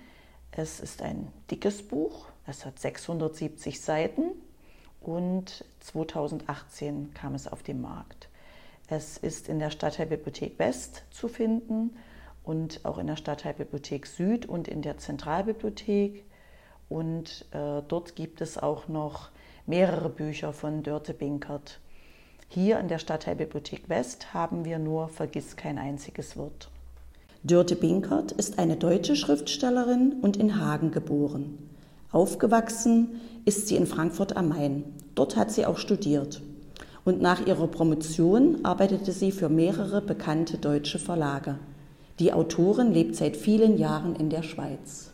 Es 0.52 0.78
ist 0.78 1.00
ein 1.00 1.28
dickes 1.50 1.82
Buch. 1.82 2.26
Es 2.46 2.66
hat 2.66 2.78
670 2.78 3.80
Seiten 3.80 4.24
und 5.00 5.64
2018 5.80 7.14
kam 7.14 7.34
es 7.34 7.48
auf 7.48 7.62
den 7.62 7.80
Markt. 7.80 8.28
Es 8.88 9.16
ist 9.16 9.48
in 9.48 9.58
der 9.58 9.70
Stadtteilbibliothek 9.70 10.58
West 10.58 11.04
zu 11.10 11.28
finden 11.28 11.96
und 12.46 12.80
auch 12.84 12.96
in 12.96 13.08
der 13.08 13.16
Stadtteilbibliothek 13.16 14.06
Süd 14.06 14.46
und 14.46 14.68
in 14.68 14.80
der 14.80 14.96
Zentralbibliothek. 14.96 16.24
Und 16.88 17.44
äh, 17.50 17.82
dort 17.86 18.14
gibt 18.14 18.40
es 18.40 18.56
auch 18.56 18.86
noch 18.86 19.30
mehrere 19.66 20.08
Bücher 20.08 20.52
von 20.52 20.84
Dörte 20.84 21.12
Binkert. 21.12 21.80
Hier 22.48 22.78
in 22.78 22.86
der 22.86 23.00
Stadtteilbibliothek 23.00 23.88
West 23.88 24.32
haben 24.32 24.64
wir 24.64 24.78
nur 24.78 25.08
Vergiss 25.08 25.56
kein 25.56 25.76
einziges 25.76 26.36
Wort. 26.36 26.70
Dörte 27.42 27.74
Binkert 27.74 28.30
ist 28.30 28.60
eine 28.60 28.76
deutsche 28.76 29.16
Schriftstellerin 29.16 30.14
und 30.22 30.36
in 30.36 30.60
Hagen 30.60 30.92
geboren. 30.92 31.58
Aufgewachsen 32.12 33.20
ist 33.44 33.66
sie 33.66 33.74
in 33.74 33.86
Frankfurt 33.86 34.36
am 34.36 34.50
Main. 34.50 34.84
Dort 35.16 35.36
hat 35.36 35.50
sie 35.50 35.66
auch 35.66 35.78
studiert. 35.78 36.40
Und 37.04 37.20
nach 37.20 37.44
ihrer 37.44 37.66
Promotion 37.66 38.64
arbeitete 38.64 39.10
sie 39.10 39.32
für 39.32 39.48
mehrere 39.48 40.00
bekannte 40.00 40.58
deutsche 40.58 41.00
Verlage. 41.00 41.58
Die 42.18 42.32
Autorin 42.32 42.92
lebt 42.92 43.14
seit 43.14 43.36
vielen 43.36 43.76
Jahren 43.76 44.16
in 44.16 44.30
der 44.30 44.42
Schweiz. 44.42 45.12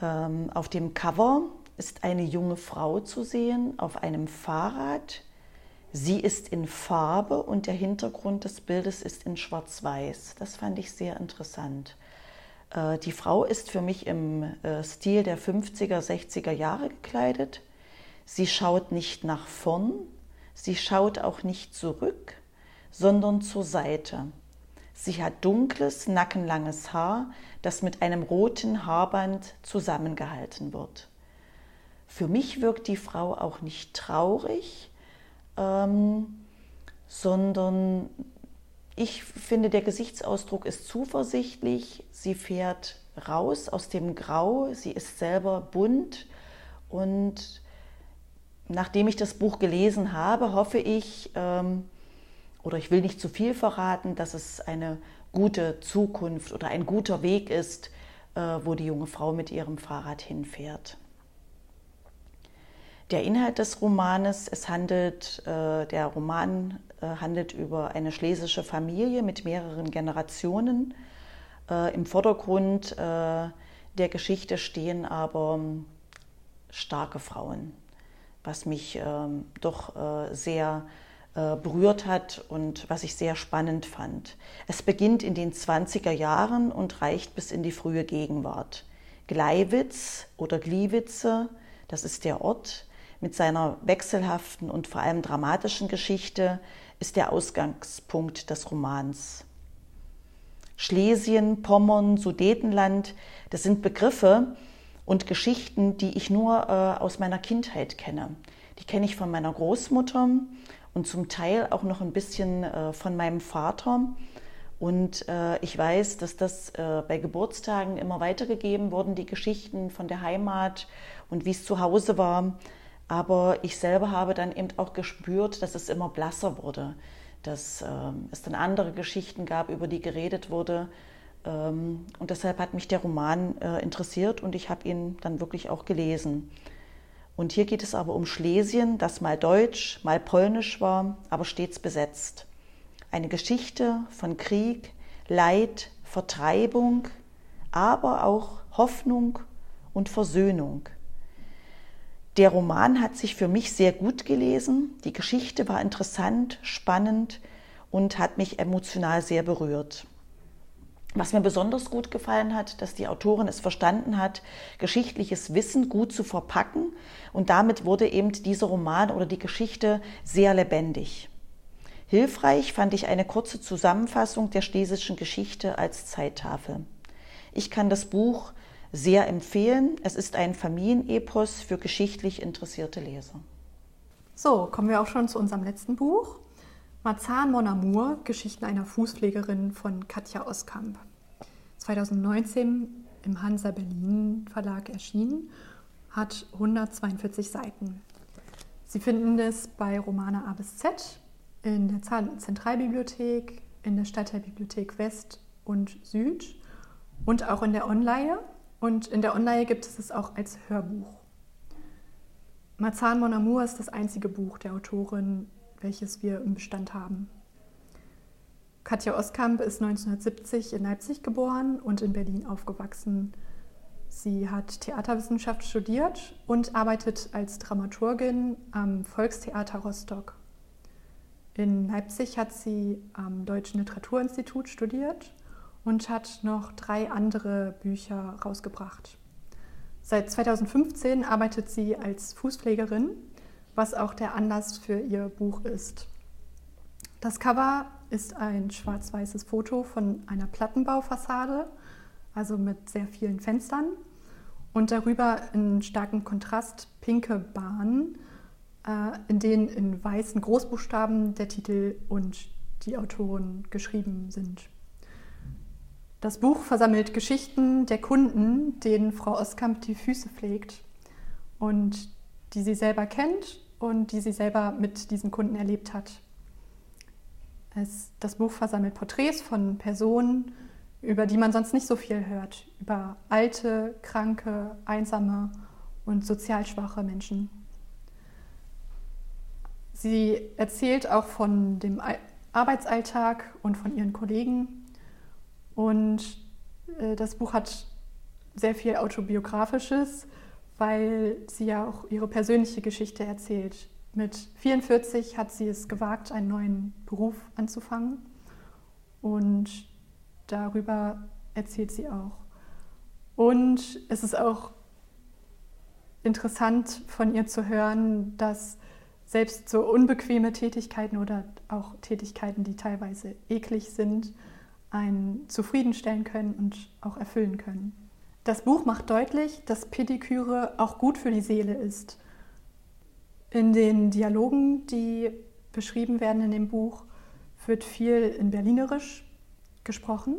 Ähm, 0.00 0.50
auf 0.54 0.68
dem 0.68 0.94
Cover 0.94 1.42
ist 1.76 2.04
eine 2.04 2.22
junge 2.22 2.56
Frau 2.56 3.00
zu 3.00 3.24
sehen 3.24 3.78
auf 3.78 4.02
einem 4.02 4.28
Fahrrad. 4.28 5.22
Sie 5.92 6.20
ist 6.20 6.48
in 6.48 6.66
Farbe 6.66 7.42
und 7.42 7.66
der 7.66 7.74
Hintergrund 7.74 8.44
des 8.44 8.60
Bildes 8.60 9.02
ist 9.02 9.24
in 9.24 9.36
Schwarz-Weiß. 9.36 10.36
Das 10.38 10.56
fand 10.56 10.78
ich 10.78 10.92
sehr 10.92 11.18
interessant. 11.18 11.96
Äh, 12.70 12.98
die 12.98 13.12
Frau 13.12 13.44
ist 13.44 13.70
für 13.70 13.80
mich 13.80 14.06
im 14.06 14.44
äh, 14.62 14.84
Stil 14.84 15.24
der 15.24 15.38
50er, 15.38 16.00
60er 16.00 16.52
Jahre 16.52 16.90
gekleidet. 16.90 17.62
Sie 18.26 18.46
schaut 18.46 18.92
nicht 18.92 19.24
nach 19.24 19.46
vorn, 19.46 19.92
sie 20.54 20.76
schaut 20.76 21.18
auch 21.18 21.42
nicht 21.42 21.74
zurück, 21.74 22.34
sondern 22.90 23.40
zur 23.40 23.64
Seite. 23.64 24.26
Sie 25.00 25.22
hat 25.22 25.44
dunkles, 25.44 26.08
nackenlanges 26.08 26.92
Haar, 26.92 27.30
das 27.62 27.82
mit 27.82 28.02
einem 28.02 28.24
roten 28.24 28.84
Haarband 28.84 29.54
zusammengehalten 29.62 30.72
wird. 30.72 31.06
Für 32.08 32.26
mich 32.26 32.60
wirkt 32.60 32.88
die 32.88 32.96
Frau 32.96 33.32
auch 33.32 33.60
nicht 33.60 33.94
traurig, 33.94 34.90
ähm, 35.56 36.44
sondern 37.06 38.10
ich 38.96 39.22
finde, 39.22 39.70
der 39.70 39.82
Gesichtsausdruck 39.82 40.66
ist 40.66 40.88
zuversichtlich. 40.88 42.02
Sie 42.10 42.34
fährt 42.34 42.96
raus 43.28 43.68
aus 43.68 43.88
dem 43.88 44.16
Grau, 44.16 44.74
sie 44.74 44.90
ist 44.90 45.20
selber 45.20 45.60
bunt 45.60 46.26
Und 46.88 47.62
nachdem 48.66 49.06
ich 49.06 49.14
das 49.14 49.34
Buch 49.34 49.60
gelesen 49.60 50.12
habe, 50.12 50.54
hoffe 50.54 50.78
ich, 50.78 51.30
ähm, 51.36 51.88
oder 52.62 52.78
ich 52.78 52.90
will 52.90 53.00
nicht 53.00 53.20
zu 53.20 53.28
viel 53.28 53.54
verraten, 53.54 54.14
dass 54.14 54.34
es 54.34 54.60
eine 54.60 54.98
gute 55.32 55.80
Zukunft 55.80 56.52
oder 56.52 56.68
ein 56.68 56.86
guter 56.86 57.22
Weg 57.22 57.50
ist, 57.50 57.90
äh, 58.34 58.40
wo 58.64 58.74
die 58.74 58.86
junge 58.86 59.06
Frau 59.06 59.32
mit 59.32 59.50
ihrem 59.50 59.78
Fahrrad 59.78 60.20
hinfährt. 60.20 60.96
Der 63.10 63.24
Inhalt 63.24 63.58
des 63.58 63.80
Romanes, 63.80 64.48
es 64.48 64.68
handelt, 64.68 65.42
äh, 65.46 65.86
der 65.86 66.06
Roman 66.06 66.78
äh, 67.00 67.06
handelt 67.06 67.54
über 67.54 67.94
eine 67.94 68.12
schlesische 68.12 68.62
Familie 68.62 69.22
mit 69.22 69.44
mehreren 69.44 69.90
Generationen. 69.90 70.94
Im 71.92 72.06
Vordergrund 72.06 72.96
der 72.96 73.52
Geschichte 73.94 74.56
stehen 74.56 75.04
aber 75.04 75.60
starke 76.70 77.18
Frauen, 77.18 77.74
was 78.42 78.64
mich 78.64 78.96
ähm, 78.96 79.44
doch 79.60 79.92
sehr 80.32 80.86
äh, 80.86 81.07
berührt 81.34 82.06
hat 82.06 82.44
und 82.48 82.88
was 82.90 83.04
ich 83.04 83.14
sehr 83.14 83.36
spannend 83.36 83.86
fand. 83.86 84.36
Es 84.66 84.82
beginnt 84.82 85.22
in 85.22 85.34
den 85.34 85.52
20er 85.52 86.10
Jahren 86.10 86.72
und 86.72 87.00
reicht 87.00 87.36
bis 87.36 87.52
in 87.52 87.62
die 87.62 87.70
frühe 87.70 88.04
Gegenwart. 88.04 88.84
Gleiwitz 89.28 90.26
oder 90.36 90.58
Gliwitze, 90.58 91.48
das 91.86 92.02
ist 92.02 92.24
der 92.24 92.40
Ort, 92.40 92.86
mit 93.20 93.34
seiner 93.34 93.76
wechselhaften 93.82 94.70
und 94.70 94.86
vor 94.86 95.00
allem 95.00 95.22
dramatischen 95.22 95.88
Geschichte 95.88 96.60
ist 97.00 97.16
der 97.16 97.32
Ausgangspunkt 97.32 98.50
des 98.50 98.70
Romans. 98.70 99.44
Schlesien, 100.76 101.62
Pommern, 101.62 102.16
Sudetenland, 102.16 103.14
das 103.50 103.64
sind 103.64 103.82
Begriffe 103.82 104.56
und 105.04 105.26
Geschichten, 105.26 105.96
die 105.96 106.16
ich 106.16 106.30
nur 106.30 106.68
äh, 106.68 107.02
aus 107.02 107.18
meiner 107.18 107.38
Kindheit 107.38 107.98
kenne. 107.98 108.36
Die 108.78 108.84
kenne 108.84 109.06
ich 109.06 109.16
von 109.16 109.30
meiner 109.30 109.52
Großmutter 109.52 110.28
und 110.94 111.06
zum 111.06 111.28
Teil 111.28 111.68
auch 111.70 111.82
noch 111.82 112.00
ein 112.00 112.12
bisschen 112.12 112.64
äh, 112.64 112.92
von 112.92 113.16
meinem 113.16 113.40
Vater. 113.40 114.00
Und 114.78 115.28
äh, 115.28 115.58
ich 115.58 115.76
weiß, 115.76 116.18
dass 116.18 116.36
das 116.36 116.70
äh, 116.70 117.02
bei 117.06 117.18
Geburtstagen 117.18 117.96
immer 117.96 118.20
weitergegeben 118.20 118.92
wurden, 118.92 119.14
die 119.14 119.26
Geschichten 119.26 119.90
von 119.90 120.06
der 120.06 120.22
Heimat 120.22 120.86
und 121.30 121.44
wie 121.44 121.50
es 121.50 121.64
zu 121.64 121.80
Hause 121.80 122.16
war. 122.16 122.58
Aber 123.08 123.58
ich 123.62 123.78
selber 123.78 124.10
habe 124.12 124.34
dann 124.34 124.52
eben 124.52 124.68
auch 124.76 124.92
gespürt, 124.92 125.62
dass 125.62 125.74
es 125.74 125.88
immer 125.88 126.10
blasser 126.10 126.62
wurde, 126.62 126.94
dass 127.42 127.82
ähm, 127.82 128.28
es 128.30 128.42
dann 128.42 128.54
andere 128.54 128.92
Geschichten 128.92 129.46
gab, 129.46 129.70
über 129.70 129.88
die 129.88 130.00
geredet 130.00 130.50
wurde. 130.50 130.88
Ähm, 131.44 132.06
und 132.18 132.30
deshalb 132.30 132.58
hat 132.58 132.74
mich 132.74 132.86
der 132.86 133.00
Roman 133.00 133.56
äh, 133.60 133.80
interessiert 133.82 134.42
und 134.42 134.54
ich 134.54 134.68
habe 134.68 134.86
ihn 134.86 135.16
dann 135.22 135.40
wirklich 135.40 135.70
auch 135.70 135.86
gelesen. 135.86 136.50
Und 137.38 137.52
hier 137.52 137.66
geht 137.66 137.84
es 137.84 137.94
aber 137.94 138.16
um 138.16 138.26
Schlesien, 138.26 138.98
das 138.98 139.20
mal 139.20 139.38
deutsch, 139.38 140.00
mal 140.02 140.18
polnisch 140.18 140.80
war, 140.80 141.18
aber 141.30 141.44
stets 141.44 141.78
besetzt. 141.78 142.46
Eine 143.12 143.28
Geschichte 143.28 144.00
von 144.10 144.36
Krieg, 144.36 144.92
Leid, 145.28 145.92
Vertreibung, 146.02 147.06
aber 147.70 148.24
auch 148.24 148.58
Hoffnung 148.72 149.38
und 149.94 150.08
Versöhnung. 150.08 150.88
Der 152.38 152.48
Roman 152.50 153.00
hat 153.00 153.16
sich 153.16 153.36
für 153.36 153.46
mich 153.46 153.72
sehr 153.72 153.92
gut 153.92 154.24
gelesen. 154.24 154.98
Die 155.04 155.12
Geschichte 155.12 155.68
war 155.68 155.80
interessant, 155.80 156.58
spannend 156.62 157.38
und 157.92 158.18
hat 158.18 158.36
mich 158.36 158.58
emotional 158.58 159.22
sehr 159.22 159.44
berührt. 159.44 160.08
Was 161.18 161.32
mir 161.32 161.40
besonders 161.40 161.90
gut 161.90 162.12
gefallen 162.12 162.54
hat, 162.54 162.80
dass 162.80 162.94
die 162.94 163.08
Autorin 163.08 163.48
es 163.48 163.58
verstanden 163.58 164.18
hat, 164.18 164.40
geschichtliches 164.78 165.52
Wissen 165.52 165.88
gut 165.88 166.12
zu 166.12 166.22
verpacken 166.22 166.92
und 167.32 167.50
damit 167.50 167.84
wurde 167.84 168.06
eben 168.06 168.30
dieser 168.30 168.68
Roman 168.68 169.10
oder 169.10 169.26
die 169.26 169.40
Geschichte 169.40 170.00
sehr 170.22 170.54
lebendig. 170.54 171.28
Hilfreich 172.06 172.72
fand 172.72 172.94
ich 172.94 173.08
eine 173.08 173.24
kurze 173.24 173.60
Zusammenfassung 173.60 174.50
der 174.50 174.62
schlesischen 174.62 175.16
Geschichte 175.16 175.76
als 175.76 176.06
Zeittafel. 176.06 176.86
Ich 177.52 177.68
kann 177.68 177.90
das 177.90 178.04
Buch 178.04 178.52
sehr 178.92 179.26
empfehlen. 179.26 179.96
Es 180.04 180.14
ist 180.14 180.36
ein 180.36 180.54
Familienepos 180.54 181.62
für 181.62 181.78
geschichtlich 181.78 182.40
interessierte 182.40 183.00
Leser. 183.00 183.40
So, 184.36 184.68
kommen 184.70 184.88
wir 184.88 185.00
auch 185.00 185.08
schon 185.08 185.26
zu 185.26 185.40
unserem 185.40 185.64
letzten 185.64 185.96
Buch. 185.96 186.36
Marzahn 187.02 187.50
Mon 187.50 187.66
Amour, 187.66 188.18
Geschichten 188.22 188.64
einer 188.64 188.86
Fußpflegerin 188.86 189.72
von 189.72 190.06
Katja 190.06 190.46
Oskamp. 190.46 190.96
2019 191.88 193.06
im 193.22 193.42
Hansa 193.42 193.70
Berlin 193.70 194.44
Verlag 194.52 194.90
erschienen, 194.90 195.48
hat 196.10 196.44
142 196.52 197.50
Seiten. 197.50 198.02
Sie 198.86 199.00
finden 199.00 199.38
es 199.38 199.68
bei 199.68 199.98
Romana 199.98 200.44
A 200.48 200.52
bis 200.52 200.76
Z, 200.76 201.18
in 201.62 201.88
der 201.88 202.02
Zentralbibliothek, 202.36 203.62
in 203.84 203.96
der 203.96 204.04
Stadtteilbibliothek 204.04 204.98
West 204.98 205.40
und 205.64 205.96
Süd 206.02 206.56
und 207.24 207.48
auch 207.48 207.62
in 207.62 207.72
der 207.72 207.88
Online. 207.88 208.38
Und 208.80 209.06
in 209.06 209.22
der 209.22 209.34
Online 209.34 209.64
gibt 209.64 209.86
es 209.86 209.98
es 209.98 210.12
auch 210.12 210.36
als 210.36 210.58
Hörbuch. 210.68 211.14
Marzahn 212.76 213.18
Mon 213.18 213.32
Amour 213.32 213.64
ist 213.64 213.78
das 213.78 213.88
einzige 213.88 214.28
Buch 214.28 214.58
der 214.58 214.74
Autorin, 214.74 215.48
welches 215.80 216.22
wir 216.22 216.42
im 216.42 216.52
Bestand 216.52 216.92
haben. 216.92 217.30
Katja 218.84 219.16
Oskamp 219.16 219.60
ist 219.60 219.82
1970 219.82 220.72
in 220.72 220.82
Leipzig 220.82 221.22
geboren 221.22 221.78
und 221.80 222.00
in 222.00 222.12
Berlin 222.12 222.46
aufgewachsen. 222.46 223.32
Sie 224.08 224.48
hat 224.48 224.80
Theaterwissenschaft 224.80 225.64
studiert 225.64 226.34
und 226.46 226.74
arbeitet 226.74 227.28
als 227.32 227.58
Dramaturgin 227.58 228.56
am 228.70 229.04
Volkstheater 229.04 229.80
Rostock. 229.80 230.34
In 231.54 231.88
Leipzig 231.88 232.38
hat 232.38 232.52
sie 232.52 233.02
am 233.12 233.44
Deutschen 233.44 233.80
Literaturinstitut 233.80 234.68
studiert 234.68 235.34
und 235.84 236.08
hat 236.08 236.40
noch 236.42 236.72
drei 236.72 237.10
andere 237.10 237.74
Bücher 237.82 238.36
rausgebracht. 238.44 239.18
Seit 240.02 240.30
2015 240.30 241.24
arbeitet 241.24 241.68
sie 241.68 241.96
als 241.96 242.32
Fußpflegerin 242.32 243.10
was 243.78 243.94
auch 243.94 244.12
der 244.12 244.34
Anlass 244.34 244.76
für 244.76 244.98
ihr 244.98 245.28
Buch 245.28 245.64
ist. 245.64 246.08
Das 247.20 247.40
Cover 247.40 247.86
ist 248.10 248.36
ein 248.36 248.70
schwarz-weißes 248.70 249.42
Foto 249.42 249.82
von 249.82 250.22
einer 250.28 250.46
Plattenbaufassade, 250.46 251.68
also 252.32 252.56
mit 252.56 252.88
sehr 252.88 253.08
vielen 253.08 253.40
Fenstern 253.40 253.86
und 254.72 254.92
darüber 254.92 255.40
in 255.52 255.82
starkem 255.82 256.22
Kontrast 256.22 256.86
pinke 257.00 257.40
Bahnen, 257.40 258.18
äh, 258.86 259.18
in 259.26 259.40
denen 259.40 259.66
in 259.68 260.04
weißen 260.04 260.40
Großbuchstaben 260.40 261.34
der 261.34 261.48
Titel 261.48 261.96
und 262.08 262.50
die 262.82 262.96
Autoren 262.96 263.64
geschrieben 263.70 264.30
sind. 264.30 264.68
Das 266.20 266.38
Buch 266.38 266.60
versammelt 266.60 267.14
Geschichten 267.14 267.86
der 267.86 268.00
Kunden, 268.00 268.78
denen 268.78 269.10
Frau 269.10 269.36
Oskamp 269.36 269.80
die 269.80 269.96
Füße 269.96 270.28
pflegt 270.28 270.84
und 271.58 272.10
die 272.54 272.62
sie 272.62 272.76
selber 272.76 273.06
kennt 273.06 273.60
und 273.80 274.12
die 274.12 274.20
sie 274.20 274.32
selber 274.32 274.70
mit 274.70 275.10
diesen 275.10 275.32
Kunden 275.32 275.56
erlebt 275.56 275.92
hat. 275.92 276.20
Es, 277.82 278.10
das 278.18 278.36
Buch 278.36 278.50
versammelt 278.50 278.94
Porträts 278.94 279.40
von 279.40 279.78
Personen, 279.78 280.52
über 281.00 281.26
die 281.26 281.36
man 281.36 281.52
sonst 281.52 281.72
nicht 281.72 281.86
so 281.86 281.96
viel 281.96 282.26
hört, 282.26 282.66
über 282.80 283.16
alte, 283.28 283.94
kranke, 284.02 284.76
einsame 284.84 285.52
und 286.04 286.26
sozial 286.26 286.66
schwache 286.66 287.02
Menschen. 287.02 287.50
Sie 289.92 290.40
erzählt 290.56 291.10
auch 291.10 291.24
von 291.24 291.78
dem 291.78 292.00
Arbeitsalltag 292.52 293.54
und 293.62 293.76
von 293.76 293.96
ihren 293.96 294.12
Kollegen. 294.12 294.86
Und 295.74 296.38
äh, 296.98 297.14
das 297.16 297.34
Buch 297.36 297.52
hat 297.52 297.86
sehr 298.54 298.74
viel 298.74 298.96
autobiografisches, 298.96 300.26
weil 300.78 301.36
sie 301.48 301.66
ja 301.66 301.86
auch 301.86 302.10
ihre 302.10 302.28
persönliche 302.28 302.80
Geschichte 302.80 303.24
erzählt. 303.24 303.88
Mit 304.18 304.34
44 304.56 305.38
hat 305.38 305.52
sie 305.52 305.68
es 305.68 305.86
gewagt, 305.86 306.32
einen 306.32 306.48
neuen 306.48 306.92
Beruf 307.06 307.36
anzufangen 307.54 308.18
und 309.22 309.86
darüber 310.48 311.28
erzählt 311.54 311.92
sie 311.92 312.08
auch. 312.08 312.32
Und 313.36 314.00
es 314.08 314.24
ist 314.24 314.36
auch 314.36 314.72
interessant 316.24 317.04
von 317.06 317.32
ihr 317.32 317.46
zu 317.46 317.68
hören, 317.68 318.36
dass 318.38 318.78
selbst 319.24 319.68
so 319.68 319.88
unbequeme 319.88 320.52
Tätigkeiten 320.52 321.18
oder 321.18 321.44
auch 321.68 321.94
Tätigkeiten, 322.00 322.64
die 322.64 322.74
teilweise 322.74 323.36
eklig 323.48 323.90
sind, 323.90 324.32
einen 324.90 325.48
zufriedenstellen 325.48 326.24
können 326.24 326.54
und 326.54 326.90
auch 327.02 327.18
erfüllen 327.18 327.56
können. 327.56 327.92
Das 328.42 328.62
Buch 328.62 328.84
macht 328.84 329.10
deutlich, 329.10 329.62
dass 329.64 329.86
Pediküre 329.86 330.74
auch 330.78 330.98
gut 330.98 331.18
für 331.18 331.30
die 331.30 331.40
Seele 331.40 331.74
ist. 331.74 332.18
In 333.50 333.72
den 333.72 334.10
Dialogen, 334.10 334.86
die 334.86 335.30
beschrieben 335.72 336.20
werden 336.20 336.42
in 336.42 336.50
dem 336.50 336.68
Buch, 336.68 337.04
wird 337.66 337.84
viel 337.84 338.22
in 338.38 338.50
Berlinerisch 338.50 339.24
gesprochen, 339.84 340.36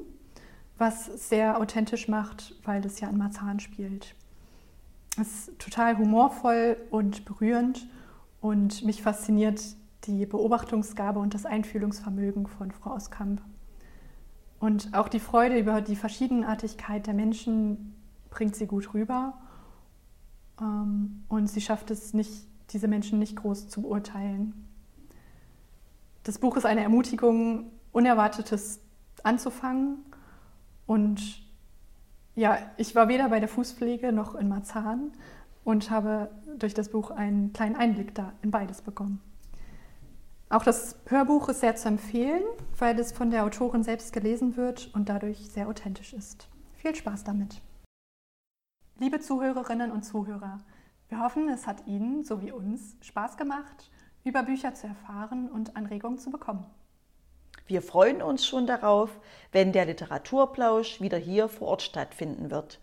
was 0.77 1.05
sehr 1.27 1.59
authentisch 1.59 2.07
macht, 2.07 2.55
weil 2.63 2.85
es 2.85 2.99
ja 2.99 3.09
in 3.09 3.17
Marzahn 3.17 3.59
spielt. 3.59 4.15
Es 5.19 5.49
ist 5.49 5.59
total 5.59 5.97
humorvoll 5.97 6.77
und 6.91 7.25
berührend 7.25 7.87
und 8.41 8.83
mich 8.85 9.01
fasziniert 9.01 9.61
die 10.05 10.25
Beobachtungsgabe 10.25 11.19
und 11.19 11.33
das 11.33 11.45
Einfühlungsvermögen 11.45 12.47
von 12.47 12.71
Frau 12.71 12.91
Oskamp. 12.91 13.41
Und 14.59 14.93
auch 14.93 15.07
die 15.07 15.19
Freude 15.19 15.57
über 15.57 15.81
die 15.81 15.95
Verschiedenartigkeit 15.95 17.07
der 17.07 17.13
Menschen 17.13 17.95
bringt 18.29 18.55
sie 18.55 18.67
gut 18.67 18.93
rüber. 18.93 19.33
Ähm, 20.61 21.23
und 21.27 21.47
sie 21.47 21.61
schafft 21.61 21.91
es 21.91 22.13
nicht, 22.13 22.48
diese 22.71 22.87
Menschen 22.87 23.19
nicht 23.19 23.35
groß 23.35 23.69
zu 23.69 23.81
beurteilen. 23.81 24.67
Das 26.23 26.37
Buch 26.37 26.57
ist 26.57 26.65
eine 26.65 26.83
Ermutigung, 26.83 27.71
Unerwartetes 27.91 28.79
anzufangen. 29.23 30.05
Und 30.85 31.43
ja, 32.35 32.57
ich 32.77 32.95
war 32.95 33.07
weder 33.07 33.29
bei 33.29 33.39
der 33.39 33.49
Fußpflege 33.49 34.11
noch 34.11 34.35
in 34.35 34.47
Marzahn 34.47 35.11
und 35.63 35.91
habe 35.91 36.29
durch 36.57 36.73
das 36.73 36.89
Buch 36.89 37.11
einen 37.11 37.53
kleinen 37.53 37.75
Einblick 37.75 38.15
da 38.15 38.33
in 38.41 38.51
beides 38.51 38.81
bekommen. 38.81 39.21
Auch 40.49 40.63
das 40.63 40.95
Hörbuch 41.05 41.49
ist 41.49 41.59
sehr 41.59 41.75
zu 41.75 41.87
empfehlen, 41.87 42.41
weil 42.77 42.99
es 42.99 43.11
von 43.11 43.29
der 43.29 43.43
Autorin 43.43 43.83
selbst 43.83 44.13
gelesen 44.13 44.57
wird 44.57 44.89
und 44.95 45.07
dadurch 45.07 45.47
sehr 45.49 45.67
authentisch 45.67 46.13
ist. 46.13 46.47
Viel 46.73 46.95
Spaß 46.95 47.23
damit. 47.23 47.61
Liebe 48.97 49.19
Zuhörerinnen 49.19 49.91
und 49.91 50.03
Zuhörer, 50.03 50.59
wir 51.09 51.19
hoffen, 51.19 51.49
es 51.49 51.67
hat 51.67 51.87
Ihnen, 51.87 52.23
so 52.23 52.41
wie 52.41 52.51
uns, 52.51 52.95
Spaß 53.01 53.35
gemacht, 53.37 53.89
über 54.23 54.43
Bücher 54.43 54.73
zu 54.75 54.87
erfahren 54.87 55.49
und 55.49 55.75
Anregungen 55.75 56.19
zu 56.19 56.29
bekommen. 56.29 56.65
Wir 57.65 57.81
freuen 57.81 58.21
uns 58.21 58.45
schon 58.45 58.67
darauf, 58.67 59.09
wenn 59.51 59.71
der 59.71 59.85
Literaturplausch 59.85 61.01
wieder 61.01 61.17
hier 61.17 61.49
vor 61.49 61.69
Ort 61.69 61.81
stattfinden 61.81 62.51
wird. 62.51 62.79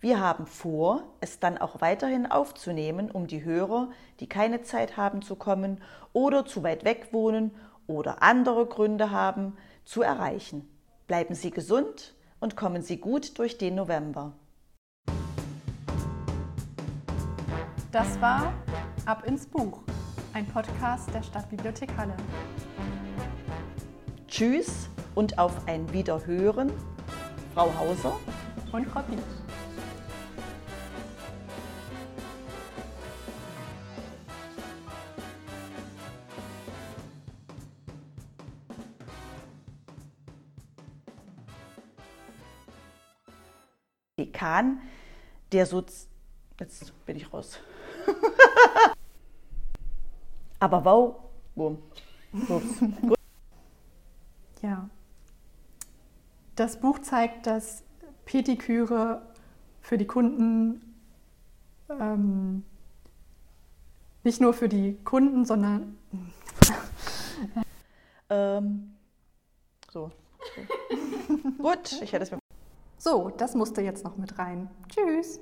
Wir 0.00 0.18
haben 0.18 0.46
vor, 0.46 1.04
es 1.20 1.38
dann 1.38 1.58
auch 1.58 1.80
weiterhin 1.80 2.26
aufzunehmen, 2.26 3.10
um 3.10 3.28
die 3.28 3.44
Hörer, 3.44 3.90
die 4.18 4.28
keine 4.28 4.62
Zeit 4.62 4.96
haben 4.96 5.22
zu 5.22 5.36
kommen 5.36 5.80
oder 6.12 6.44
zu 6.44 6.64
weit 6.64 6.84
weg 6.84 7.08
wohnen 7.12 7.52
oder 7.86 8.22
andere 8.22 8.66
Gründe 8.66 9.12
haben, 9.12 9.56
zu 9.84 10.02
erreichen. 10.02 10.68
Bleiben 11.06 11.34
Sie 11.36 11.52
gesund 11.52 12.14
und 12.40 12.56
kommen 12.56 12.82
Sie 12.82 12.96
gut 12.96 13.38
durch 13.38 13.58
den 13.58 13.76
November. 13.76 14.32
Das 17.92 18.18
war 18.22 18.54
Ab 19.04 19.26
ins 19.26 19.46
Buch, 19.46 19.82
ein 20.32 20.46
Podcast 20.46 21.12
der 21.12 21.22
Stadtbibliothek 21.22 21.94
Halle. 21.98 22.16
Tschüss 24.26 24.88
und 25.14 25.38
auf 25.38 25.68
ein 25.68 25.92
Wiederhören, 25.92 26.72
Frau 27.52 27.70
Hauser 27.78 28.18
und 28.72 28.86
Frau 28.86 29.02
Pietsch. 29.02 29.20
Dekan 44.18 44.80
der 45.52 45.66
Sozi 45.66 46.06
Jetzt 46.62 46.92
bin 47.06 47.16
ich 47.16 47.32
raus. 47.32 47.58
Aber 50.60 50.84
wow. 50.84 51.16
Ja. 54.62 54.88
Das 56.54 56.78
Buch 56.80 57.00
zeigt, 57.00 57.46
dass 57.46 57.82
Petiküre 58.24 59.22
für 59.80 59.98
die 59.98 60.06
Kunden 60.06 60.94
ähm, 61.88 62.64
nicht 64.24 64.40
nur 64.40 64.54
für 64.54 64.68
die 64.68 64.96
Kunden, 65.04 65.44
sondern 65.44 65.98
ähm, 68.30 68.94
so. 69.90 70.12
Gut, 71.58 72.00
ich 72.02 72.12
hätte 72.12 72.24
es 72.24 72.30
mir 72.30 72.38
so, 72.98 73.30
das 73.30 73.54
musste 73.54 73.82
jetzt 73.82 74.04
noch 74.04 74.16
mit 74.16 74.38
rein. 74.38 74.70
Tschüss. 74.88 75.40